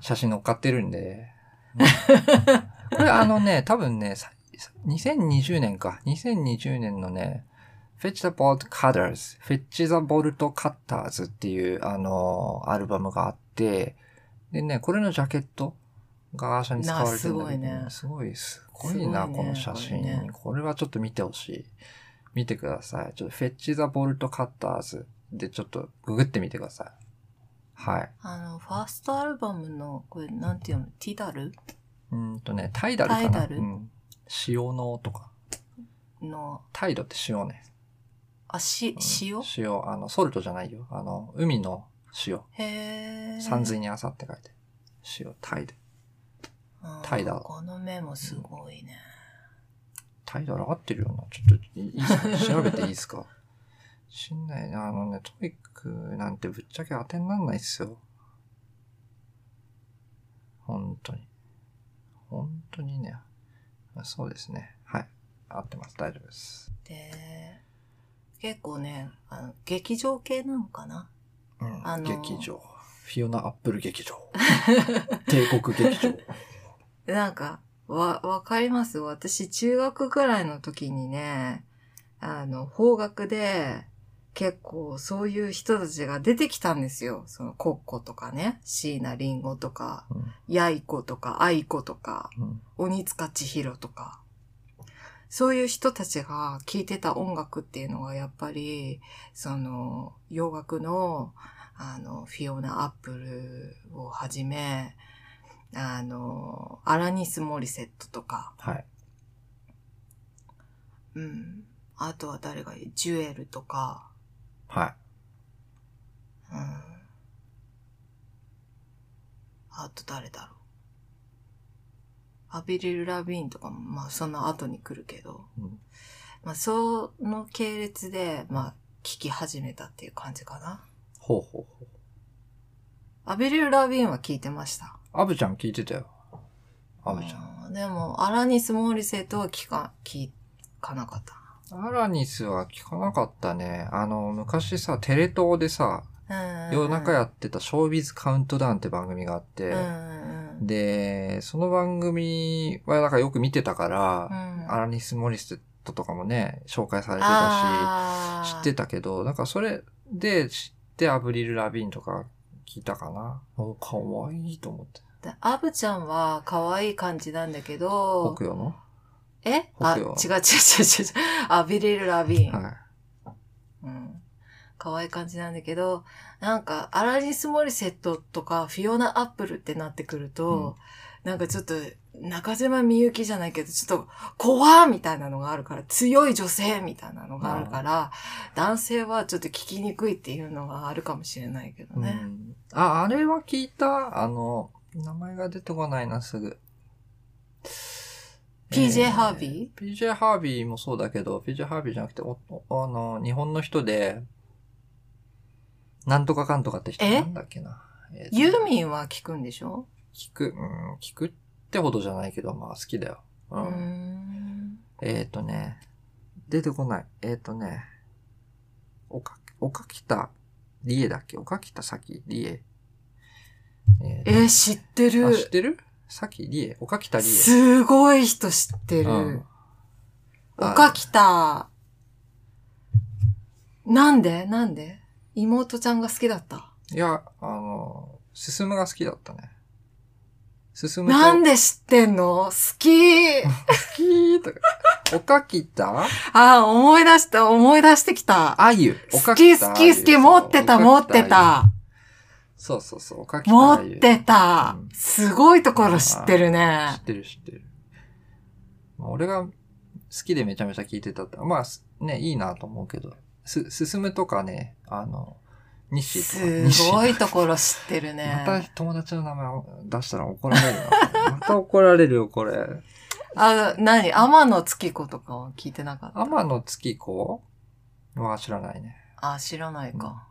[0.00, 1.28] 写真載っかってるんで。
[1.76, 1.86] う ん
[2.96, 4.30] これあのね、多分ね、さ
[4.86, 6.00] 2020年か。
[6.06, 7.44] 2020年のね、
[8.00, 13.96] Fetch the Bolt Cutters, Fetch the Bolt Cutters っていう、あのーアルバムがあって、
[14.52, 15.74] でね、これのジャケット
[16.34, 21.64] がシャに使われてるんだけど、なすごい、すごいな、すごいねこの写真、これねこれはちょっと見てほしい。
[22.34, 23.14] 見てください。
[23.14, 26.88] ちょっと Fetch the Bolt Cutters でちょっとググってみてください。
[27.72, 28.10] はい。
[28.20, 31.54] あの、ファーストアルバムの、これ、なんていうのティダル
[32.12, 33.30] うーんとね、タイダルかな？
[33.30, 33.90] タイダルうん。
[34.48, 35.30] 塩のとか。
[36.20, 37.64] の、タイドって塩ね。
[38.48, 40.86] あ、しうん、塩塩、あの、ソルトじゃないよ。
[40.90, 41.86] あの、海の
[42.26, 42.40] 塩。
[42.52, 43.40] へー。
[43.40, 44.50] 山水に朝って書いて。
[45.20, 45.74] 塩、タイド。
[46.82, 48.98] あータイだこの目もすごいね。
[50.24, 51.24] タイダル合ってるよな。
[51.30, 52.54] ちょっと、いいですか？
[52.54, 53.26] 調べていいですか？
[54.08, 54.86] しんないな。
[54.88, 57.98] あのね、 TOEIC なんてぶっちゃけ当てになんないっすよ。
[60.60, 61.28] 本当に。
[62.28, 63.14] 本当にね。
[64.04, 64.76] そうですね。
[64.84, 65.08] はい。
[65.48, 65.96] 合ってます。
[65.96, 66.72] 大丈夫です。
[66.84, 67.10] で、
[68.46, 71.08] 結構ね、あの、劇場系なのかな？
[71.60, 71.86] うん。
[71.86, 72.62] あのー劇場。
[73.04, 74.14] フィオナ・アップル劇場。
[75.26, 76.06] 帝国劇
[77.06, 77.12] 場。
[77.12, 78.98] なんか、わ、わかります？
[79.00, 81.64] 私、中学ぐらいの時にね、
[82.20, 83.84] あの、邦楽で、
[84.34, 87.24] 結構そういう人たちが出てきたんですよ。
[87.26, 94.20] その、コッコとかね、椎名林檎とか、うんヤイコとか、 aiko とか、うん鬼束ちひろとか、
[95.28, 99.00] そういう人たちが聴いてた音楽っていうのがやっぱり、
[99.34, 101.34] その、洋楽の、
[101.76, 104.96] あの、フィオナ・アップルをはじめ、
[105.74, 108.84] あの、アラニス・モリセットとか、はい。
[111.16, 111.64] うん。
[111.96, 114.10] あとは誰がいいジュエルとか、
[114.68, 114.94] は
[116.50, 116.54] い。
[116.54, 116.82] うん。
[119.78, 120.55] あと誰だろう？
[122.56, 125.78] アビリル・ラビーンとかも、まあその後に来るけど、うん
[126.42, 130.80] まあその系列で、まあ聞き始めたっていう感じかな。
[131.18, 131.86] ほうほうほう。
[133.26, 134.96] アビリル・ラビーンは聞いてました。
[135.12, 136.06] アブちゃん聞いてたよ。
[137.04, 137.50] アブちゃん。
[137.50, 140.30] うんでも、アラニス・モーリセットは聞か、聞
[140.80, 143.88] かなかったアラニスは聞かなかったね。
[143.90, 146.04] あの、昔さ、テレ東でさ。
[146.72, 150.25] 夜中やってたショービズカウントダウンって番組があって、うんうん
[150.60, 154.72] で、その番組はなんかよく見てたから、うん。
[154.72, 162.24] アラニス・モリセットとかもね、紹介されてたし、知ってたけど、なんかそれで知ってアブリル・ラビーンとか
[162.66, 163.42] 聞いたかな。
[163.56, 165.00] お、かわいいと思って。
[165.22, 168.74] でアブちゃんは可愛い感じなんだけど、北洋の？
[169.44, 169.72] え？
[169.78, 170.44] あ、違う違う違う違う。
[171.48, 172.62] アビリル・ラビーン。
[172.62, 172.74] はい。
[173.84, 174.22] うん。
[174.86, 176.04] 可愛い感じなんだけど、
[176.38, 180.76] なんか、アラニス・モリセットとか、フィオナ・アップルってなってくると、
[181.24, 181.74] なんかちょっと、
[182.20, 184.08] 中島みゆきじゃないけど、ちょっと、
[184.38, 188.12] 怖ーみたいなのがあるから、強い女性みたいなのがあるから、
[188.54, 192.20] 男性はちょっと聞きにくいっていうのがあるかもしれないけどね。
[192.22, 196.58] うんあ、あれは聞いたあの、名前が出てこないな、すぐ。
[198.70, 204.22] PJ えハービー ?PJ ハービーもそうだけど、PJ ハービーじゃなくて、おおあの、日本の人で、
[206.06, 207.20] なんとかかんとかって人え？
[207.20, 207.82] なんだっけな。
[208.14, 209.86] えユーミンは聞くんでしょ？
[210.14, 211.32] 聞く、うん、聞くっ
[211.70, 213.20] てほどじゃないけど、まあ好きだよ。
[213.50, 213.56] う。
[213.56, 214.78] うんーん。
[215.02, 215.78] えっ、とね、
[216.48, 217.06] 出てこない。
[217.22, 217.84] えっ、とね、
[219.10, 220.30] おか、おかきた、
[220.84, 221.36] りえだっけ？
[221.36, 222.62] おかきたさきりえ。
[224.04, 225.50] ええー、知ってーあ、知っる。
[225.50, 225.78] てる？
[226.08, 227.28] さきりえおかきたりえ。
[227.28, 229.10] すごい人知ってる。
[229.10, 229.44] うん
[230.58, 231.68] おかきた。
[233.84, 234.46] なんで？
[234.46, 234.98] なんで？
[235.36, 236.72] 妹ちゃんが好きだった？
[236.92, 239.50] いや、あの、進むが好きだったね。
[240.74, 242.46] 進むとなんで知ってんの？
[242.46, 243.42] 好き。
[243.44, 243.50] 好
[243.96, 244.60] きとか。
[245.14, 246.04] おかきた？
[246.32, 248.60] あー、思い出した、思い出してきた。
[248.60, 248.98] あゆ。
[249.12, 249.68] お好きかきた？
[249.68, 251.22] 好き好き、持ってた、持って。
[251.24, 251.64] た。
[252.56, 254.88] そうそうそう、おかきた持あゆってたうん。
[254.92, 257.00] すごいところ知ってる知ねっ。
[257.02, 257.62] てる知ってる。
[258.98, 259.50] まあ俺が好
[260.24, 263.14] きでめちゃめちゃ聞いてたって、まあすね、いいなと思うけど、
[263.46, 265.36] す、進むとかね、あの、
[265.90, 268.70] 日誌すごいところ知ってる またね。
[268.74, 271.30] 友達の名前を出したら怒られるな。
[271.32, 272.58] また怒られるよ、これ。
[273.36, 274.12] あ、何？
[274.12, 276.20] 天野月子とかは聞いてなかった？
[276.22, 277.42] 天野月子
[278.16, 278.96] は知らないね。
[279.16, 280.26] あ、知らないか。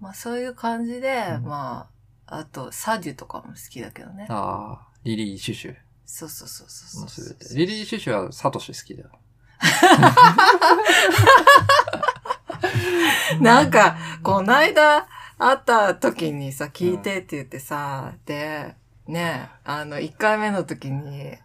[0.00, 1.88] まあそういう感じで、うんま
[2.26, 4.26] あ、あと、サデュとかも好きだけどね。
[4.28, 7.54] ああ、リリー・シュシュそうそうそうそうのそうすべて。
[7.54, 9.10] リリー・シュシュはサトシ好きだよ。
[13.40, 15.06] なんか、こないだ
[15.38, 18.74] 会った時にさ、聞いてって言ってさ、で、
[19.06, 21.36] ね、あの、1回目の時に、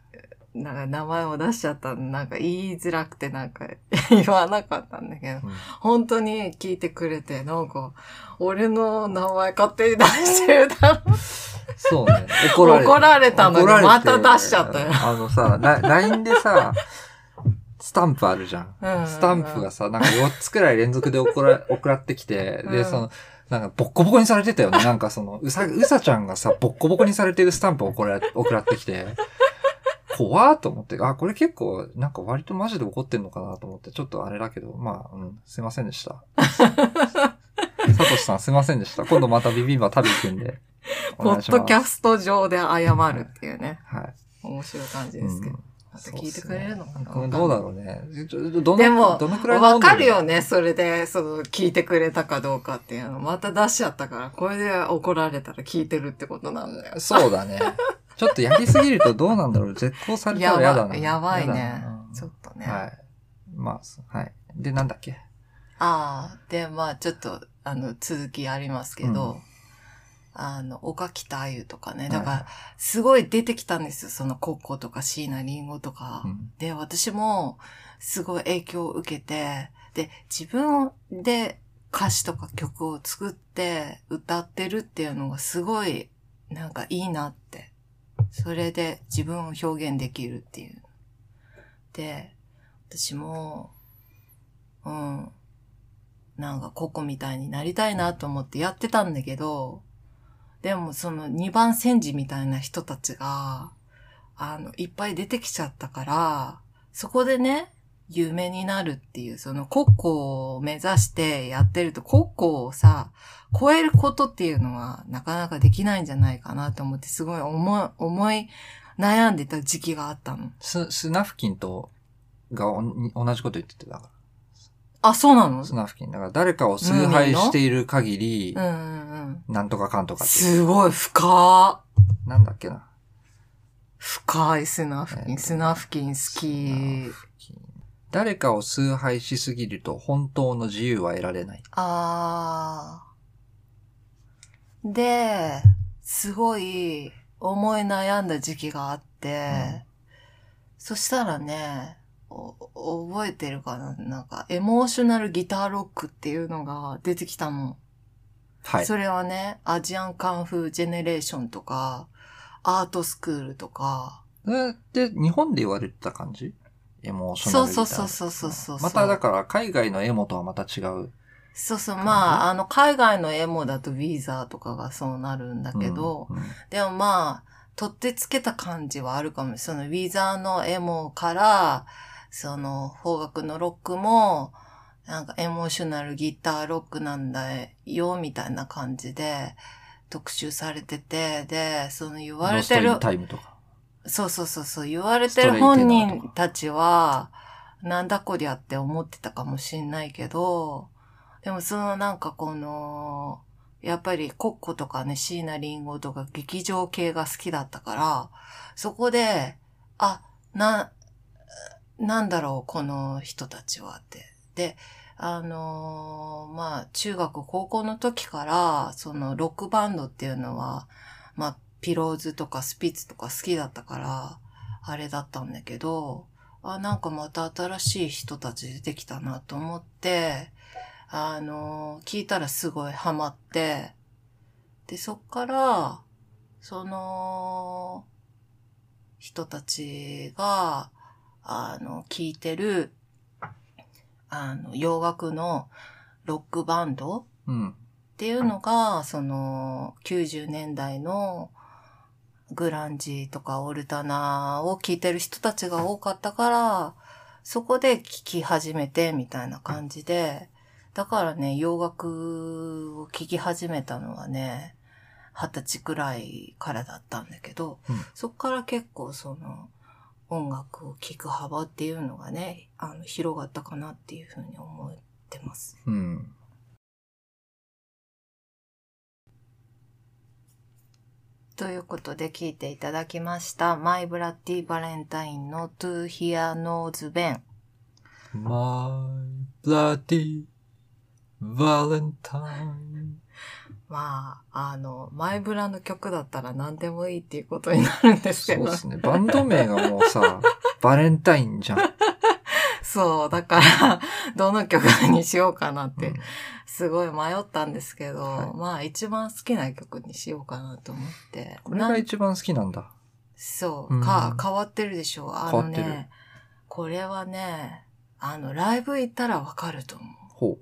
[0.53, 3.68] なんか名前を出しちゃったの、なんか言いづらくてなんか
[4.10, 7.91] 言わなかったんだけど、うん本当に聞いてくれて、なんか、
[8.39, 11.14] 俺の名前勝手に出してるだろ。
[11.78, 12.28] そうね。
[12.53, 16.74] 怒られ怒られたのにまた出しちゃったよあのさ、ラ LINE でさ、
[17.80, 18.75] スタンプあるじゃん。
[18.82, 23.11] うんうんうんスタンプがさ、なんか4つくらい連続で送ら、 送らってきて、で、うんその、
[23.49, 24.84] なんかボッコボコにされてたよね。
[24.84, 29.07] なんかその、うさ、うさちゃんがさ、ボッコボコにされてるスタンプを送ら、送らってきて、
[30.17, 36.23] 怖ーと思って、あ、これ結構、なんか割とマジで怒ってんのかなと思って、ちょっとあれだけど、まあ、うん、すいませんでした。
[36.38, 39.05] サトシさんすいませんでした。
[39.05, 40.59] 今度またビビンバ食べ行くんで。
[41.17, 44.13] おポッドキャスト上で謝るっていうね、はい。
[44.43, 45.55] 面白い感じですけど。
[45.55, 48.02] うんまた聞いてくれるのかなねどうだろうね。
[48.62, 53.20] どのでもどのくらいのわかるよね、それで、その、聞いてくれたかどうかっていうの。
[53.20, 57.00] また出しちゃったから、これで怒られたら聞いてるってことなんだよ。
[57.00, 57.60] そうだね。
[58.18, 59.74] ちょっとやりすぎるとどうなんだろう。
[59.74, 60.96] 絶交されたやら嫌だな。
[60.96, 61.84] やばいね。
[62.14, 62.66] ちょっとね。
[62.66, 62.92] はい。
[63.56, 63.82] ま
[64.12, 64.34] あ、はい。
[64.56, 65.18] で、なんだっけ？
[65.80, 69.49] ああ、で、まあちょっと、あの、続きありますけど、うん
[70.42, 76.24] あの、岡北あゆとかね、はいだから、すごい出てきたんですよ、そのコッコとか椎名林檎とか。
[76.26, 77.58] うんで、私も、
[78.00, 81.60] すごい影響を受けて、で、自分で
[81.94, 86.10] 歌詞とか曲を作って歌ってるっていうのがすごい、
[86.50, 87.74] なんかいいなって。
[88.32, 90.82] それで自分を表現できるっていう。
[91.94, 92.36] で、
[92.90, 93.72] 私も、
[94.86, 95.32] うん、
[96.38, 99.84] なんかココみたいになりたいなと思ってやってたんだけど、
[100.62, 103.72] でもその二番煎じみたいな人たちが、
[104.36, 106.60] あの、いっぱい出てきちゃったから、
[106.91, 107.72] そこでね、
[108.10, 113.12] 有名になるっていう、そのコッコを目指してやってると、コッコをさ、
[113.57, 118.49] 超えることっていうのはなかなかできないんじゃないかなと思って、すごい思い、思い
[118.97, 120.51] 悩んでた時期があったの。
[120.60, 121.89] ス、スナフキンと、
[122.51, 124.10] が同じこと言ってて、だか
[125.02, 125.60] あ、そうなの？
[125.60, 125.66] ら。
[125.66, 126.12] スナフキン。
[126.12, 129.16] だから誰かを崇拝している限りうん、うんう
[129.52, 129.54] ん。
[129.54, 130.39] なんとかかんとかっていう。
[130.39, 131.82] すごい深
[132.26, 132.86] なんだっけな。
[133.97, 135.24] 深いスナフキン。
[135.24, 137.56] えーとスナフキン好スき
[138.12, 141.64] 誰かを崇拝しすぎると本当の自由は得られない。
[141.72, 144.93] あー。
[144.93, 145.62] で、
[146.02, 149.86] すごい思い悩んだ時期があって、
[150.80, 151.99] そしたらね、お
[152.30, 153.95] 覚えてるかな？
[153.95, 157.77] なんか、エモーショナルギターロックっていうのが出てきたの。
[158.63, 158.86] はい。
[158.86, 162.07] それはね、アジアンカンフージェネレーションとか、
[162.63, 166.53] アートスクールとか、それって日本で言われてた感じ？
[167.01, 171.11] エモーショナルギターそうそうそうそうそうそうまただから海外のエモとはまた違う。
[171.53, 177.43] そうそう、まあ、あの、海外のエモだとウィーザーとかがそうなるんだけど、うんうんでもまあ、
[177.75, 179.57] 取ってつけた感じはあるかも。
[179.57, 181.86] そのウィザーのエモから、
[182.32, 184.53] その邦楽のロックも、
[185.05, 189.55] なんかエモーショナルギターロックなんだよ、みたいな感じで
[190.09, 192.91] 特集されてて、で、その言われてる。
[194.05, 197.32] そうそうそうそう、言われてる本人たちは、
[197.82, 200.89] なんだこりゃって思ってたかもしんないけど、
[201.43, 203.41] でもそのなんかこの、
[203.82, 208.30] やっぱりコッコとかね、椎名林檎とか劇場系が好きだったから、
[208.75, 209.57] そこで、
[209.97, 210.21] あ、
[210.53, 210.91] な、
[212.00, 214.34] なんだろう、この人たちはって。
[214.56, 214.78] で、
[215.18, 220.88] あのーまあ、中学、高校の時から、そのロックバンドっていうのは、
[221.36, 224.39] まあ、ピローズとかスピッツとか好きだったから、
[224.82, 226.28] あれだったんだけど、
[226.64, 230.52] あ、なんかまた新しい人たち出てきたなと思って、
[231.10, 233.93] あの、聞いたらすごいハマって、
[234.88, 236.00] で、そっから、
[236.62, 238.06] その、
[239.18, 240.91] 人たちが、
[241.52, 242.91] あの、聞いてる、
[244.30, 245.68] あの、洋楽の
[246.26, 247.70] ロックバンドうん。
[247.70, 247.74] っ
[248.18, 251.50] ていうのが、その、90年代の
[252.52, 256.93] グランジとかオルタナを聴いてる人たちが多かったから、
[257.43, 260.50] そこで聴き始めてみたいな感じで、
[260.93, 264.76] だからね、洋楽を聴き始めたのはね、
[265.34, 269.70] 二十歳くらいからだったんだけど、うんそっから結構その、
[270.30, 274.97] 音楽を聴く幅っていうのがね、あの、広がったかなっていうふうに思っ
[275.30, 275.77] てます。
[275.86, 276.32] うん。
[281.55, 283.75] ということで聞いていただきました。
[283.75, 287.41] マイブラッディバレンタインの To Hear Knows Ben。
[288.34, 289.09] My
[289.63, 290.45] bloody
[291.41, 293.15] Valentine.
[293.90, 298.66] まあ、あの、マイブラの曲だったら何でもいいっていうことになるんですけど。
[298.66, 298.98] そうですね。
[298.98, 300.40] バンド名がもうさ、
[300.82, 301.80] バレンタインじゃん。
[302.84, 304.00] そう、だから、
[304.36, 306.16] どの曲にしようかなってうん、
[306.68, 311.60] すごい迷ったんですけど、はいまあ一番好きな曲にしようかなと思って。
[311.64, 312.92] これが一番好きなんだ。
[313.36, 315.34] そう、うんか、変わってるでしょう。
[315.34, 316.10] あのね、
[316.68, 317.86] これはね、
[318.20, 320.08] あの、ライブ行ったらわかると思う。
[320.34, 320.58] ほ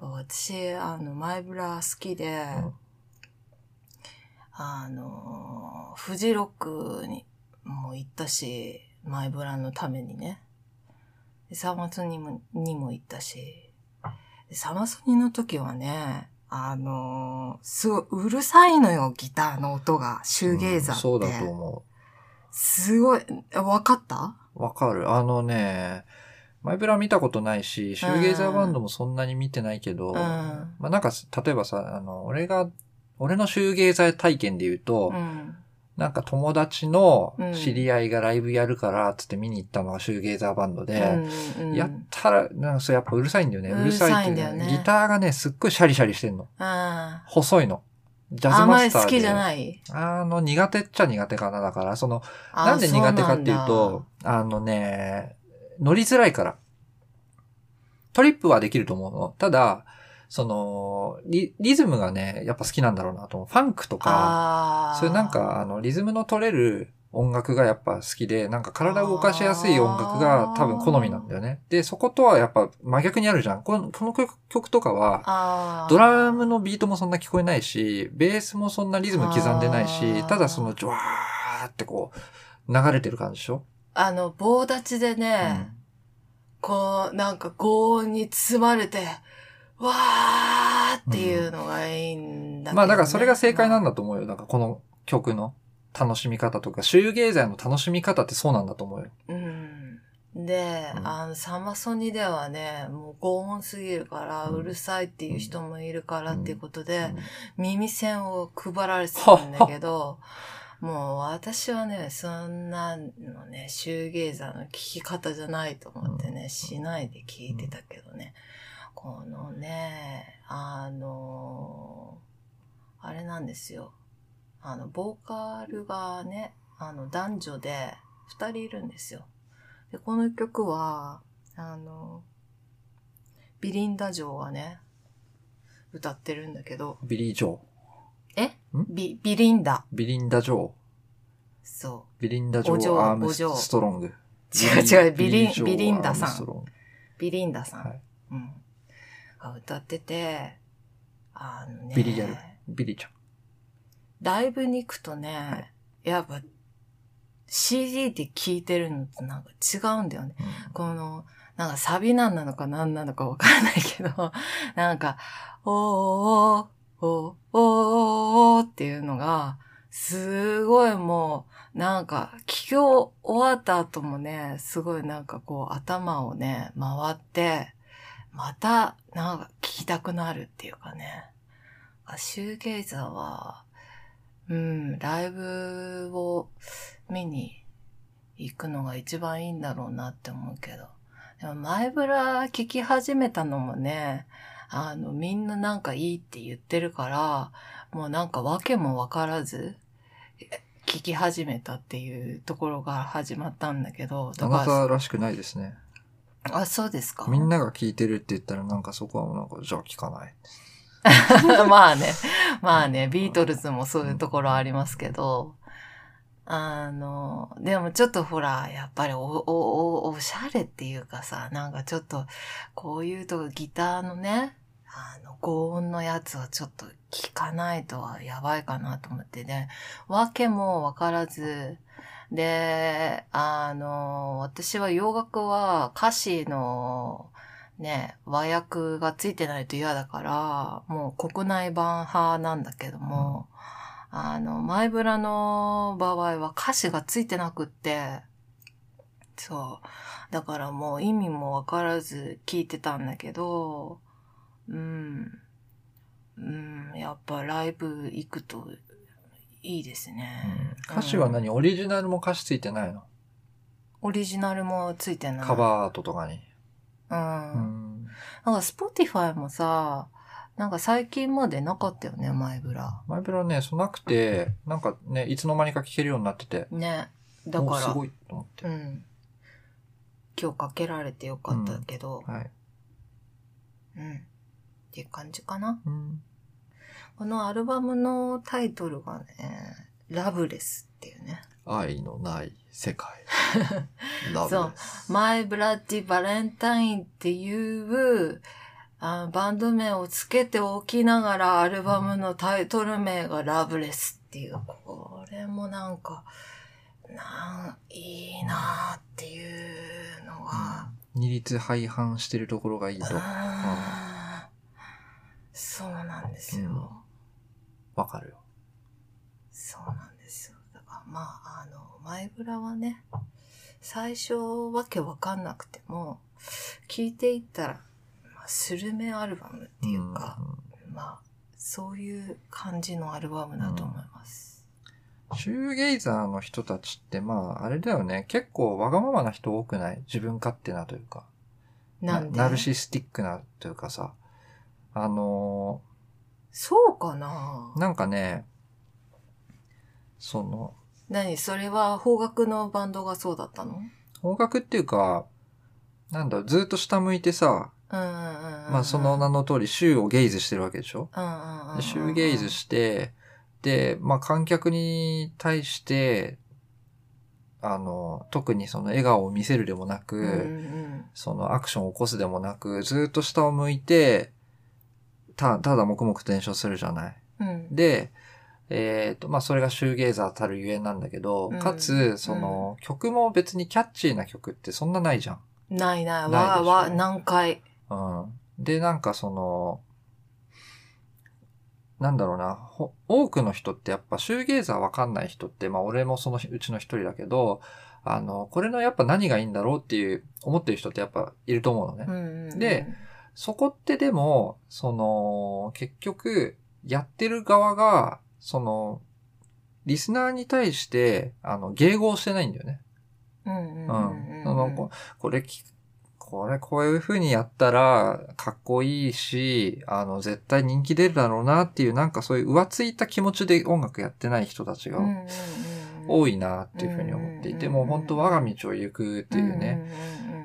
[0.00, 2.72] 私、あの、マイブラ好きで、うん
[4.62, 7.24] あの、フジロックに
[7.64, 10.42] も行ったし、マイブラのためにね。
[11.48, 13.72] でサマソニもにも行ったし、
[14.50, 21.08] でサマソニの時はね、あのすごいうるさいのよ、ギターの音が、シューゲイザーって。
[21.08, 21.84] うんそうだと思
[22.52, 23.22] すごい、
[23.54, 24.36] わかった？
[24.54, 24.62] う。
[24.62, 25.10] わかる。
[25.10, 26.04] あのね、
[26.62, 30.14] マイブラ見たことないし、シューゲイザーバンドもそんなに見てないけど、うん。
[30.14, 31.10] まあなんか、
[31.44, 32.68] 例えばさ、あの、俺が、
[33.18, 35.56] 俺のシューゲイザー体験で言うと、うん。
[35.96, 40.98] なんか友達のうん知り合いがライブやるから、つって見に行ったのがシューゲイザーバンドで、
[41.58, 43.70] うんうんやったら、なんかそれやっぱうるさいんだよね。
[43.70, 46.48] うるさいっていうねギターがね、すっごいシャリシャリしてんの。
[46.58, 47.82] あ細いの。
[48.32, 49.06] ジャズマスターで。
[49.08, 51.60] り好きじゃないあの、苦手っちゃ苦手かな。
[51.60, 55.36] だから、その、あなんで苦手かっていうそと、あのね、
[55.80, 56.56] 乗りづらいから。
[58.12, 59.34] トリップはできると思うの。
[59.38, 59.84] ただ、
[60.28, 63.48] その、リリズムがね、やっぱ好きなんだろうなと思う。
[63.48, 64.96] ファンクとか。
[65.00, 71.60] そういうなんか、あの、リズムの取れる音楽がやっぱ好きで、なんか体を動かしやすい音楽が多分好みなんだよね。
[71.68, 73.62] で、そことはやっぱ真逆にあるじゃん。
[73.62, 82.12] このこの曲曲とかは、ドラムのビートもそんな聞こえないし、ベースもそんなリズム刻んでないあし、ーただその、ジュワーってこ
[82.68, 83.64] う、流れてる感じでしょ
[83.94, 85.70] あの、棒立ちでね、
[86.60, 89.06] こう、なんか高音に包まれて、
[89.78, 92.76] わーっていうのがいいんだけど、ね。
[92.76, 94.26] まあだからそれが正解なんだと思うよ。
[94.26, 95.54] なんかこの曲の
[95.98, 99.06] 楽しみ方とか、シューゲイザーの楽しみ方ってそうなんだと思うよ。
[99.28, 100.00] うん。
[100.34, 101.08] で、うん。
[101.08, 104.56] あの、サマソニではね、もう高音すぎるから、うん。
[104.56, 107.12] うるさいっていう人もいるからっていうことで、
[107.56, 107.64] うん。
[107.64, 110.18] 耳栓を配られてたんだけど、
[110.80, 118.32] もう私はね、そんなのね、シューゲイザーの聞き方じゃないと思ってね、うんしないで聞いてたけどね、
[118.94, 122.18] このね、あの、
[122.98, 123.92] あれなんですよ。
[124.62, 127.94] あの、ボーカルがね、あの、男女で
[128.28, 129.26] 二人いるんですよ。
[129.92, 131.20] で、この曲は、
[131.56, 132.22] あの、
[133.60, 134.78] ビリンダ嬢はね、
[135.92, 137.69] 歌ってるんだけど、ビリー・ジョー。
[138.36, 138.44] え？
[138.46, 138.86] ん？
[138.88, 139.84] ビ、ビリンダ。
[139.92, 140.70] ビリンダ・ジョー。
[141.62, 144.06] そビリンダ・ジョお嬢ー・アームストロング。
[144.06, 144.10] う。
[144.54, 146.64] 違う違う、ビリン、ビリンダさん。
[147.18, 147.84] ビリンダさん。
[147.84, 148.00] はい
[148.32, 148.52] うん。
[149.38, 150.56] が歌ってて、
[151.34, 151.94] あのね。
[151.94, 152.36] ビリギャル
[152.68, 153.10] ビリちゃん。
[154.22, 155.72] ライブに行くとね、
[156.04, 156.40] やっぱ、
[157.46, 160.34] CD で聴いてるのとなんか違うんだよね。
[160.72, 161.24] この、
[161.56, 164.32] なんかサビなんなのか何なのかわからないけど、
[164.76, 165.16] なんか、
[165.64, 169.58] おーおーおーおーっていうのが、
[169.90, 177.74] すごいもう、なんか、聞き終わった後もね、すごいなんかこう頭をね、回って、
[178.32, 181.30] また、なんか聞きたくなるっていうかね。
[182.16, 183.64] シューゲイザーは、
[184.48, 186.48] うん、ライブを
[187.08, 187.64] 見に
[188.36, 190.88] 行くのが一番いいんだろうなって思うけど。
[191.40, 194.26] でも前ブラ聞き始めたのもね、
[194.70, 197.50] あの、みんななんかいいって言ってるから、
[197.92, 199.76] もうなんか訳もわからず、
[200.38, 205.74] え聞き始めたっていうところが始まったんだけど、あなたらしくないですね。
[206.44, 210.34] あ、そうですかみんなが聞いてるって言ったらなんかそこはもうなんか、じゃあ聞かない。
[211.68, 212.12] まあね、
[212.60, 215.54] まあね、ビートルズもそういうところありますけど、
[216.44, 222.26] あの、でもちょっとほら、やっぱりお、お、お、おしゃれっていうかさ、なんかちょっと、
[222.74, 224.56] こういうとこギターのね、
[224.92, 229.44] あの、高音のやつはちょっと聞かないとはやばいかなと思って。
[229.44, 229.68] ね、
[230.08, 231.78] わけもわからず、
[232.32, 237.30] で、あの、私は洋楽は歌詞の
[237.78, 243.48] ね、和訳がついてないと嫌だから、もう国内版派なんだけども、
[244.10, 248.22] あの、マイブラの場合は歌詞がついてなくって、
[249.36, 250.32] そう。
[250.32, 254.00] だからもう意味もわからず聞いてたんだけど、
[254.70, 255.38] うん。
[256.38, 258.66] うん、やっぱライブ行くと
[259.62, 260.74] いいですね。
[260.90, 263.02] 歌詞は何、オリジナルも歌詞ついてないの？
[264.00, 265.46] オリジナルもついてない。
[265.46, 266.40] カバーアートとかに。
[267.10, 267.52] うん。
[267.52, 268.04] うん。
[268.46, 270.08] なんか、スポティファイもさ、
[270.56, 273.02] なんか最近までなかったよね、マイブラ。
[273.06, 277.10] マイブラね、そうなくて、なんかね、いつの間にか聴けるようになってて、ね。
[277.46, 278.64] だから、おすごいと思って。
[278.66, 279.04] うん。
[280.40, 282.50] 今日かけられてよかったけど、はい。
[283.96, 284.26] うん。
[284.90, 285.80] っていう感じかな。
[285.86, 286.22] うん。
[287.16, 289.26] このアルバムのタイトルがね、
[290.08, 291.42] ラブレスっていうね。
[291.64, 293.08] 愛のない世界。
[294.34, 295.12] ラブそうです。
[295.12, 298.40] マイブラッディバレンタインっていう
[298.98, 306.24] あバンド名をつけておきながらアルバムのタイトル名がラブレスっていう、これもなんか、
[307.08, 313.06] なん、いいなっていうのが、二律背反してるところがいいと。
[315.62, 317.04] そうなんですよ。
[317.94, 318.36] わかるよ。
[319.52, 320.56] そうなんですよ。
[320.72, 323.04] だからまあ、あの、マイブラはね、
[323.82, 326.20] 最初わけわかんなくても、
[326.88, 327.80] 聞いていったら、
[328.34, 330.38] まあ、スルメアルバムっていうか、
[330.90, 331.20] んまあ、
[331.58, 334.64] そういう感じのアルバムだと思います。
[335.36, 338.24] シューゲイザーの人たちって、まあ、あれだよね。
[338.28, 339.98] 結構わがままな人多くない？
[340.06, 341.26] 自分勝手なというか。
[342.00, 342.38] なんで？
[342.38, 344.14] ナルシスティックなというかさ。
[344.92, 345.82] あの
[346.52, 347.72] そうかな。
[347.76, 348.44] ーなんかね、
[350.18, 350.74] その、
[351.08, 351.36] 何？
[351.36, 353.80] それは邦楽のバンドがそうだったの？
[354.20, 355.26] 方角っていうか、
[356.10, 357.72] なんだろう、ずっと下向いてさ。
[357.92, 361.10] まあその名の通り、シューをゲイズしてるわけでしょ？
[361.16, 361.76] うんうんうんうん。
[361.76, 363.12] でシューゲイズして、
[363.62, 366.38] で、まあ観客に対して、
[367.62, 374.32] あの、特にその笑顔を見せるでもなく、うんうんそのアクションを起こすでもなく、ずっと下を向いて、
[375.40, 377.16] た、ただ黙々と演奏するじゃない。
[377.40, 377.48] うん。
[377.48, 377.74] うん。
[377.74, 378.12] で、
[378.68, 385.40] えっ、と、まあ、それがシューゲーザーたるゆえんなんだけど、うんかつ、その、曲も別にキャッチーな曲ってそんなないじゃん。
[385.70, 386.30] ないない。
[386.30, 387.62] ないでしょわわ、何回。
[387.90, 388.32] うん。
[388.58, 389.80] で、なんかその、
[391.98, 397.60] なんだろうな、ほ多くの人ってやっぱシューゲーザーわかんない人って、まあ俺もそのうちの一人だけど、
[398.04, 402.06] あの、これのやっぱ何がいいんだろうっていう、思ってる人ってやっぱいると思うのね。
[402.08, 402.86] うんうんうんで、
[403.40, 409.00] そこってでも、その、結局、やってる側が、その、
[409.86, 412.82] リスナーに対して、あの、迎合してないんだよね。
[413.46, 414.36] うんうんうんうん。
[414.36, 414.44] うん。
[414.44, 415.64] その、ここれき、
[416.18, 425.00] これこういう風にやったら、かっこいいし、あの、絶対人気出るだろうなっていう、なんかそういう浮ついた気持ちで音楽やってない人たちが
[426.06, 429.90] 多いなっていう風に思っていて、もう本当我が道を行くっていうね、ね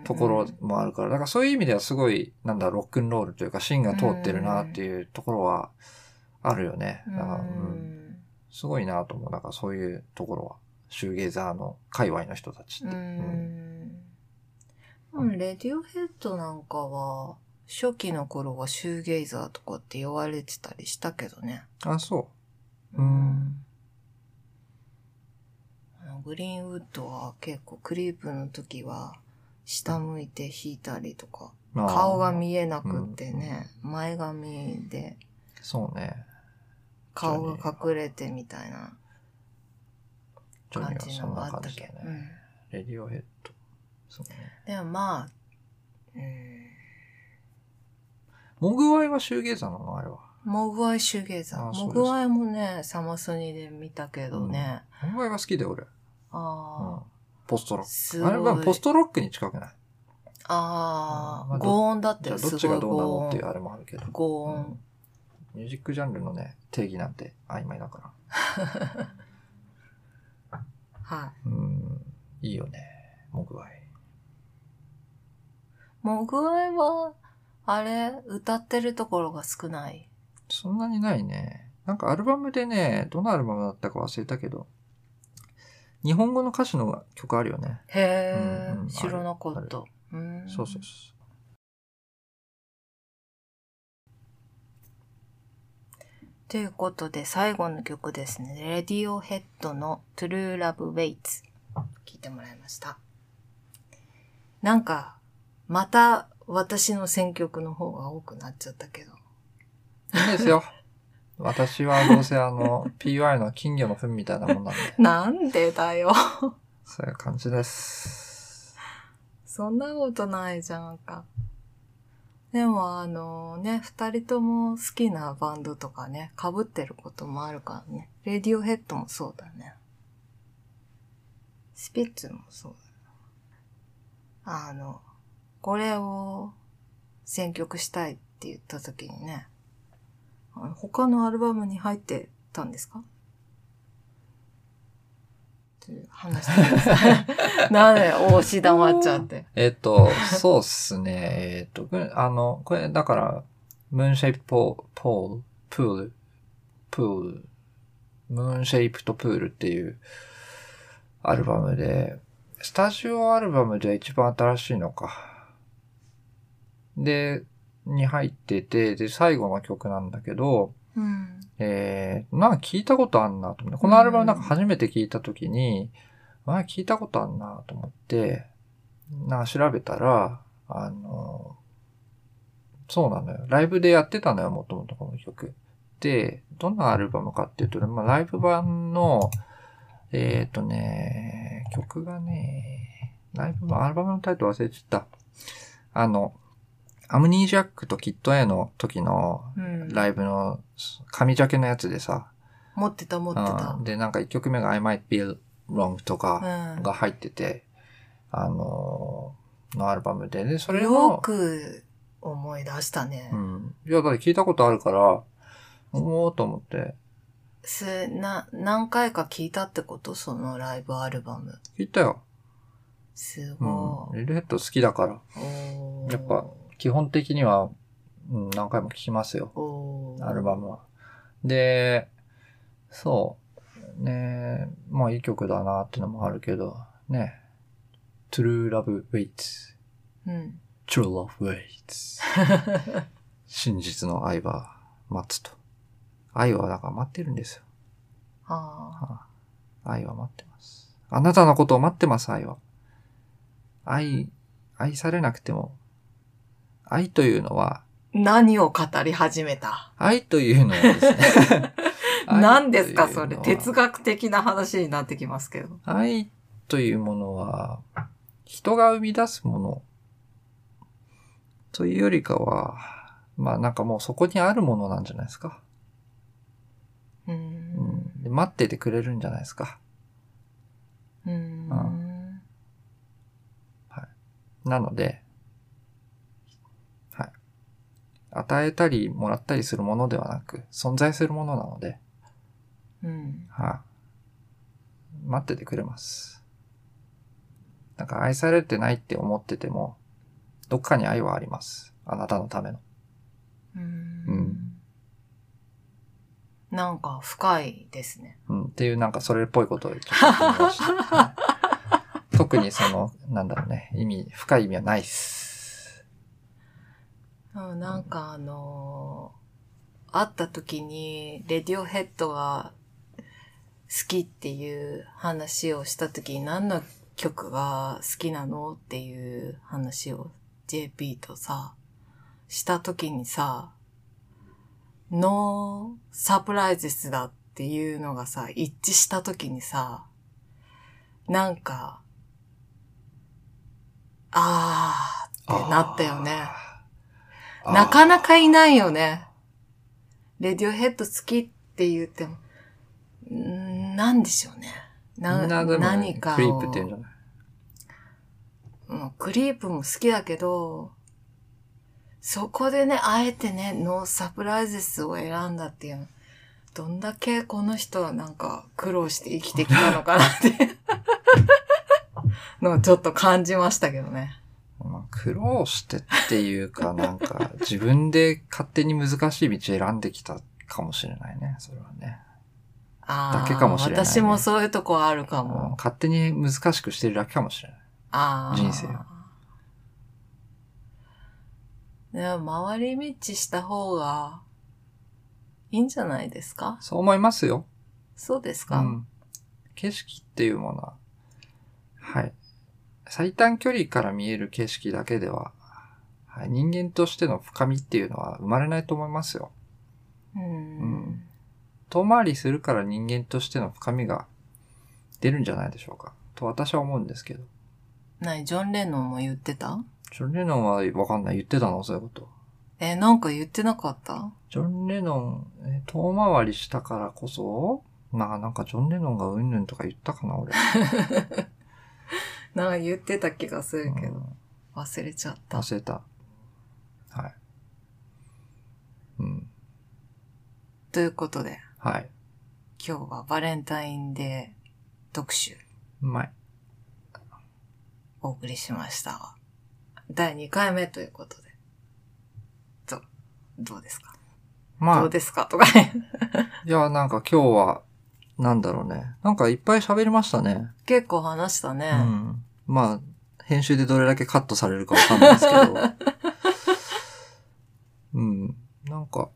[0.06, 5.72] ところもあるから、だからそういう意味ではすごい、なんだ、ロックンロールというか、芯が通ってるなっていうところは
[6.42, 7.04] あるよね。
[7.08, 8.18] だから、うん、
[8.52, 9.32] すごいなと思う。
[9.32, 10.56] だからそういうところは、
[10.90, 12.96] シューゲーザーの界隈の人たちっうて。
[12.96, 14.06] うんん。
[15.14, 17.38] うん、レディオヘッドなんかは、
[17.68, 21.64] 初期の頃はシューゲイザーとかって言われてたりしたけどね。
[21.84, 22.30] あ、そ
[22.96, 23.02] う。
[23.02, 23.66] うん。
[26.26, 29.14] グリーンウッドは結構クリープの時は
[29.66, 35.18] 下向いて弾いたりとか、まあ顔が見えなくってね、前髪で
[35.62, 36.16] そうね。
[37.14, 38.94] 顔が隠れてみたいな
[40.72, 41.94] 感じのがあったけど。
[41.94, 42.02] ね。
[42.06, 42.30] うん
[42.72, 43.52] レディオヘッド。
[44.10, 44.36] そうね。
[44.66, 45.30] でもまあ、
[46.16, 46.66] うん、
[48.60, 49.98] モグワイはシューゲーザーなの？
[49.98, 50.20] あれは。
[50.44, 51.74] モグワイシューゲイザー。
[51.74, 54.82] モグワイもね、サマソニで見たけどね。
[55.04, 55.84] モグワイが好きで俺。
[55.84, 55.88] うん
[56.32, 57.04] ああ、。
[57.48, 58.28] ポストロッすク。
[58.28, 58.38] あれ。
[58.38, 59.70] はポストロックに近くない？
[60.48, 63.04] あまあどゴーンだってすごいどっちがどうな。
[63.04, 64.06] のっていうあれもあるけど。
[64.12, 64.80] ゴーン。
[65.56, 69.08] ミュージックジャンルのね、定義なんて曖昧だから。
[71.02, 71.48] はい。
[71.48, 72.06] うん。
[72.42, 72.82] いいよね。
[73.32, 73.82] モグワイ。
[76.02, 77.14] モグワイは、
[77.66, 80.10] あれ、歌ってるところが少ない？
[80.50, 81.72] そんなにないね。
[81.86, 84.68] なんかアルバムでね、どのアルバムだったか忘れたけど、
[86.06, 87.82] 日本語の歌詞の曲あるよね。
[87.88, 89.84] へえ、うんうん知らなかった。
[90.14, 91.16] うんそうそうそ
[96.48, 98.56] ということで、最後の曲ですね。
[98.62, 101.44] レディオヘッドの True Love Waits。
[102.06, 103.00] 聞いてもらいました。
[104.62, 105.16] なんか、
[105.68, 109.12] また私の選曲の方が多くなっちゃったけど。
[110.14, 110.18] う。
[110.18, 110.64] いいんですよ。
[111.38, 116.14] 私はどうせあの、 PY の金魚の糞みたいなもんなんで、なんでだよ。
[116.86, 118.76] そういう感じです。
[119.46, 121.26] そんなことないじゃんか。
[122.54, 128.10] でもあのね、二人とも好きなバンドとかね、被ってることもあるからね。
[128.24, 129.74] レディオヘッドもそうだね。
[131.74, 132.76] スピッツもそう
[134.46, 134.70] だな。
[134.70, 135.02] あの、
[135.60, 136.54] これを
[137.26, 139.48] 選曲したいって言った時にね、
[140.76, 143.00] 他のアルバムに入ってたんですか？
[143.00, 143.04] っ
[145.88, 147.26] ていう話してください。
[147.72, 149.46] なんで押し黙っちゃって。
[149.56, 150.10] えっと、
[150.40, 151.12] そうっすね。
[151.62, 153.44] えっと、これあの、これ、だから、
[153.92, 156.14] ムーンシェイプポーポール、プール、
[156.90, 157.46] プール、
[158.30, 160.00] ムーンシェイプとプールっていう
[161.22, 162.20] アルバムで、
[162.62, 165.54] スタジオアルバムで一番新しいのか。
[166.98, 167.44] で、
[167.86, 171.42] に入ってて、で、最後の曲なんだけど、うん。
[171.60, 175.92] えー、なんか聞いたことあんなと思って、このアルバムなんか初めて聞いたときに、
[176.46, 178.46] あ聞いたことあんなと思って、
[179.28, 181.58] なんか調べたら、あの、
[182.90, 183.46] そうなのよ。
[183.48, 185.54] ライブでやってたのよ、もともとこの曲。
[186.00, 189.32] で、どんなアルバムかっていうと、まあ、ライブ版の、
[190.12, 195.08] えっ、とね、曲がね、ライブ版、アルバムのタイトル忘れちゃった。
[195.94, 196.34] あの、
[197.08, 199.90] アムニージャックとキット A の時のうん。
[199.90, 200.60] ライブの
[201.12, 202.28] 紙ジャケのやつでさ、
[202.76, 203.84] 持ってた持ってたうん。
[203.84, 205.20] で、なんか一曲目が I might be
[205.70, 206.84] wrong とかうん。
[206.84, 207.64] が入ってて、
[208.32, 209.46] あのー
[209.78, 211.84] のアルバムで、で、それよも、く
[212.22, 213.30] 思い出したね。
[213.34, 213.76] うん。
[213.86, 215.22] いや、だって聞いたことあるから、
[215.92, 216.96] おーと思って、
[217.62, 220.16] す、な、何回か聞いたってこと？
[220.16, 221.60] そのライブアルバム。
[221.78, 222.22] 聞いたよ。
[223.16, 223.58] すうん。
[223.58, 224.18] ごい。
[224.20, 225.14] レルヘッド好きだから、
[226.10, 226.46] やっぱ
[226.86, 227.72] 基本的には、
[228.30, 229.52] うん、何回も聞きますよ。
[230.22, 230.84] アルバムは。
[231.44, 232.10] で、
[232.92, 233.40] そ
[233.98, 234.04] う。
[234.04, 236.78] ねまあいい曲だなってのもあるけど、
[237.10, 237.42] ね。
[238.30, 239.76] True Love Waits.
[240.28, 240.60] うん。
[240.86, 242.22] True Love Waits.
[243.48, 244.78] 真実の愛は
[245.10, 245.50] 待つと。
[246.36, 247.64] 愛はだから待ってるんですよ。
[248.46, 249.26] あ
[249.84, 250.96] 愛は待ってます。
[251.10, 252.58] あなたのことを待ってます、愛は。
[253.86, 254.30] 愛、
[254.78, 255.76] 愛されなくても、
[256.86, 259.92] 愛というのは、ー何を語り始めた？
[259.98, 261.74] 愛というのはですね。
[262.28, 263.38] 何ですかそれ？
[263.38, 265.80] 哲学的な話になってきますけど。
[265.84, 266.30] 愛
[266.68, 267.80] というものは、
[268.46, 269.82] 人が生み出すもの
[271.72, 272.78] というよりかは、
[273.38, 275.60] まあなんかもうそこにあるものなんじゃないですか。
[277.28, 277.36] うー。
[277.36, 279.78] うん待っててくれるんじゃないですか。
[281.26, 282.06] うーん。
[284.66, 285.22] なので、
[287.14, 287.32] はい。
[288.38, 291.98] 与えたりもらったりするものではなく、存在するものなので、
[293.04, 293.48] うん。
[293.50, 293.82] は
[295.24, 295.28] い。
[295.28, 296.44] 待っててくれます。
[297.98, 299.96] なんか愛されてないって思ってても、
[300.68, 301.94] どっかに愛はあります。
[302.06, 302.80] あなたのための。
[303.76, 304.76] うーうんん。
[306.72, 308.38] なんか深いですね。
[308.50, 311.36] うん、っていうなんかそれっぽいことをちょっと言ってみました、は
[312.34, 315.45] い特にその、なんだろうね、意味、深い意味はないっす。
[317.56, 319.46] うんなんかあのー
[320.18, 322.72] 会った時に、レディオヘッドが
[323.90, 326.82] 好きっていう話をした時に何の
[327.18, 330.32] 曲が好きなのっていう話を
[330.68, 331.74] JP とさ、
[332.48, 333.74] した時にさ、
[335.12, 340.06] ノーサプライズスだっていうのがさ、一致した時にさ、
[341.28, 342.00] なんか、
[344.32, 346.48] あーってなったよね。
[347.66, 349.26] なかなかいないよね。
[350.40, 352.38] レディオヘッド好きって言っても、
[353.34, 354.74] んなんでしょうね。
[355.18, 356.36] な何かを。
[356.36, 357.12] クリープって言うんじゃない？
[358.88, 360.92] うんクリープも好きだけど、
[362.22, 366.08] そこでね、あえてね、ノーサプライズスを選んだっていうの、
[366.74, 370.78] どんだけこの人はなんか苦労して生きてきたのかなって、
[372.62, 374.38] のをちょっと感じましたけどね。
[374.86, 382.20] まあ、苦労してっていうか、なんか、自分で勝手に難しい道選んできたかもしれないね、それはね。
[383.02, 385.76] あーだけかもしれないね私もそういうとこあるかうんも。
[385.78, 387.80] 勝手に難しくしてるだけかもしれない。
[388.12, 388.90] あー人生を
[392.14, 394.42] でも回り道した方が
[395.70, 396.78] いいんじゃないですか？
[396.80, 397.66] そう思いますよ。
[398.16, 399.08] そうですか、うん。
[399.76, 400.94] 景色っていうものは、
[402.00, 402.34] はい。
[403.08, 405.52] 最短距離から見える景色だけでは、
[406.28, 409.52] はい、人間としての深みっていうのは生まれないと思いますよ。
[410.36, 411.22] うんうん
[411.90, 414.26] 遠回りするから人間としての深みが
[415.22, 416.14] 出るんじゃないでしょうか。
[416.34, 417.44] と私は思うんですけど。
[418.20, 418.44] 何？
[418.44, 419.80] ジョン・レノンも言ってた？
[420.12, 421.36] ジョン・レノンはわかんない。
[421.36, 421.84] 言ってたの？
[421.84, 422.28] そういうこと。
[422.80, 424.30] え、なんか言ってなかった？
[424.50, 430.52] ジョン・レノン、えー遠回りしたからこそ、まあなんかジョン・レノンがうんぬんとか言ったかな、俺。
[432.56, 434.38] なんか言ってた気がするけど、うん
[434.76, 435.60] 忘れちゃった。
[435.60, 436.02] 忘れた。
[437.12, 437.36] はい。
[439.20, 439.50] うん。
[440.92, 442.10] ということで、はい。
[442.86, 445.56] 今日はバレンタインデー特集
[446.02, 446.32] うまい。
[448.22, 449.38] お送りしました。
[450.12, 451.56] 第2回目ということで。
[452.88, 453.02] ど、
[453.58, 454.14] どうですか、
[454.78, 455.46] まあどう、ですか？
[455.46, 455.94] とかね。
[456.68, 457.82] いや、なんか今日は、
[458.38, 459.16] なんだろうね。
[459.24, 460.72] なんかいっぱい喋りましたね。
[460.86, 461.90] 結構話したね。
[461.94, 462.44] うん。
[462.68, 463.00] まあ、
[463.46, 465.76] 編集でどれだけカットされるかわかんないですけど。
[468.22, 468.56] うん。
[468.86, 469.30] なんか、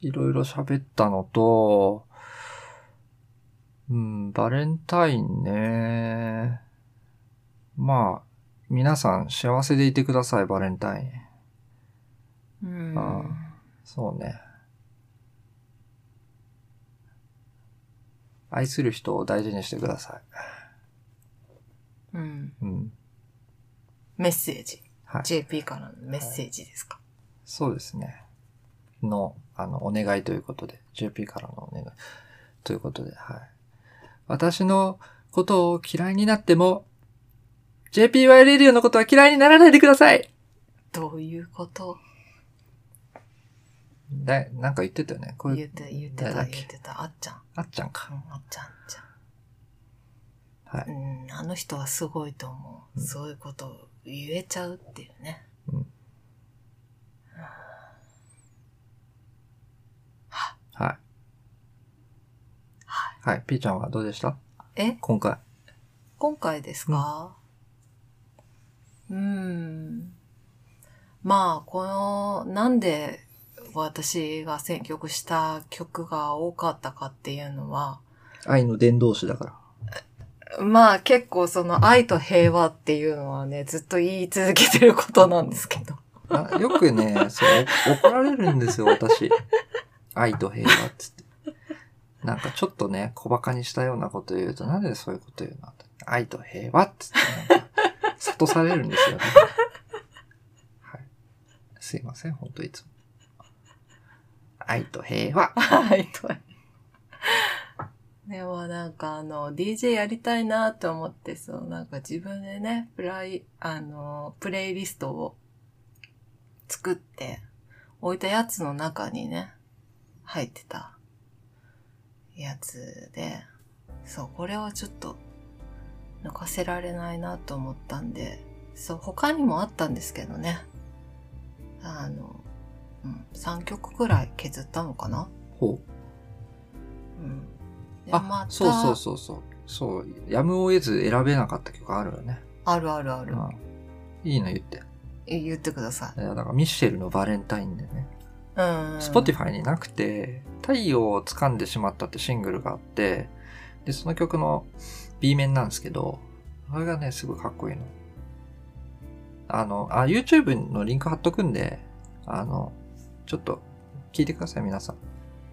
[0.00, 2.06] いろいろ喋ったのと、
[3.88, 6.60] うん、バレンタインね。
[7.76, 8.26] まあ、
[8.68, 11.04] 皆さん幸せでいてください、バレンタイ
[12.64, 12.68] ン。
[12.68, 12.98] うん。
[12.98, 13.22] あ
[13.84, 14.40] そうね。
[18.56, 20.22] 愛する人を大事にしてくださ
[22.14, 22.52] うん。
[22.62, 22.64] い。
[22.64, 22.92] うん。
[24.16, 24.82] メッセージ。
[25.04, 25.22] はい。
[25.24, 26.98] JP からのメッセージですか？
[27.44, 28.22] そうですね。
[29.02, 31.86] の、あの、お願いということで、JP からのお願い
[32.64, 33.40] ということで、はい。
[34.26, 34.98] 私の
[35.30, 36.86] ことを嫌いになっても、
[37.92, 40.28] JPY レディオのことは嫌いにならないでください
[40.92, 41.98] どういうこと？
[44.12, 45.34] だなんか言ってたよね。
[45.36, 46.52] これ言っ、て、言ってた、誰だっけ？
[46.58, 47.02] 言ってた。
[47.02, 47.42] あっちゃん。
[47.56, 48.08] あっちゃんか。
[48.10, 50.78] うん、あっちゃん、あっちゃん。
[50.78, 50.90] はい。
[50.90, 53.00] うん、あの人はすごいと思う。
[53.00, 55.46] うんそういうことを言えちゃうっていうね。
[55.68, 55.86] うん
[60.72, 60.98] はい。
[63.22, 63.42] はい。
[63.46, 64.36] P ちゃんはどうでした？
[64.76, 64.92] え？
[65.00, 65.38] 今回。
[66.18, 67.34] 今回ですか？
[69.10, 70.12] うーん。
[71.22, 73.25] まあ、この、なんで
[73.82, 78.00] 私が選曲した曲が多かったかっていうのは、
[78.46, 80.64] 愛の伝道師だから。
[80.64, 85.96] まあ結構その愛と平和っていうのはね、ずっと言い続けてることなんですけど。
[86.28, 87.66] あよくね、そう、
[88.02, 89.30] 怒られるんですよ、私。
[90.14, 91.24] 愛と平和っつって。
[92.24, 95.68] なんかちょっとね、小馬鹿にしたようなこと言うと、なんでそういうこと言うの
[96.06, 97.68] 愛と平和っつって、なんか、
[98.18, 99.22] 諭されるんですよね。
[100.82, 101.00] はい。
[101.80, 102.95] すいません、ほんといつも。
[104.66, 105.48] 愛と平和。
[105.56, 106.28] はい、と。
[108.28, 115.36] でもなんかあの、DJ やりたいなと思って、そう、なんか自分でね、プライ、あの、プレイリストを
[116.68, 117.40] 作って
[118.00, 119.52] 置いたやつの中にね、
[120.24, 120.96] 入ってた
[122.34, 123.44] やつで、
[124.04, 125.16] そう、これはちょっと
[126.24, 128.40] 抜かせられないなと思ったんで、
[128.74, 130.58] そう、他にもあったんですけどね。
[131.82, 132.40] あの、
[133.06, 135.28] うん、3曲くらい削ったのかな？
[135.58, 135.80] ほ
[137.20, 137.22] う。
[137.22, 137.40] うん。
[138.04, 139.42] であま、たそうそうそうそう。
[139.66, 142.40] そう、やむを得ず選べなかった曲あるよね。
[142.64, 143.34] あるあるある。
[143.34, 143.50] うん。
[144.24, 144.82] いいの言って。
[145.26, 146.20] え言ってください。
[146.20, 148.06] いやだからミッシェルのバレンタインでね。
[148.56, 149.00] うん。
[149.00, 153.28] スポティファイになくて、太陽を掴んでしまったってシングルがあって、
[153.84, 154.64] で、その曲の
[155.20, 156.18] B 面なんですけど、
[156.70, 157.82] あれがね、すごいかっこいいの。
[159.48, 161.78] あの、あ、YouTube のリンク貼っとくんで、
[162.24, 162.72] あの、
[163.26, 163.60] ちょっと
[164.12, 164.96] 聞いてください、皆さん。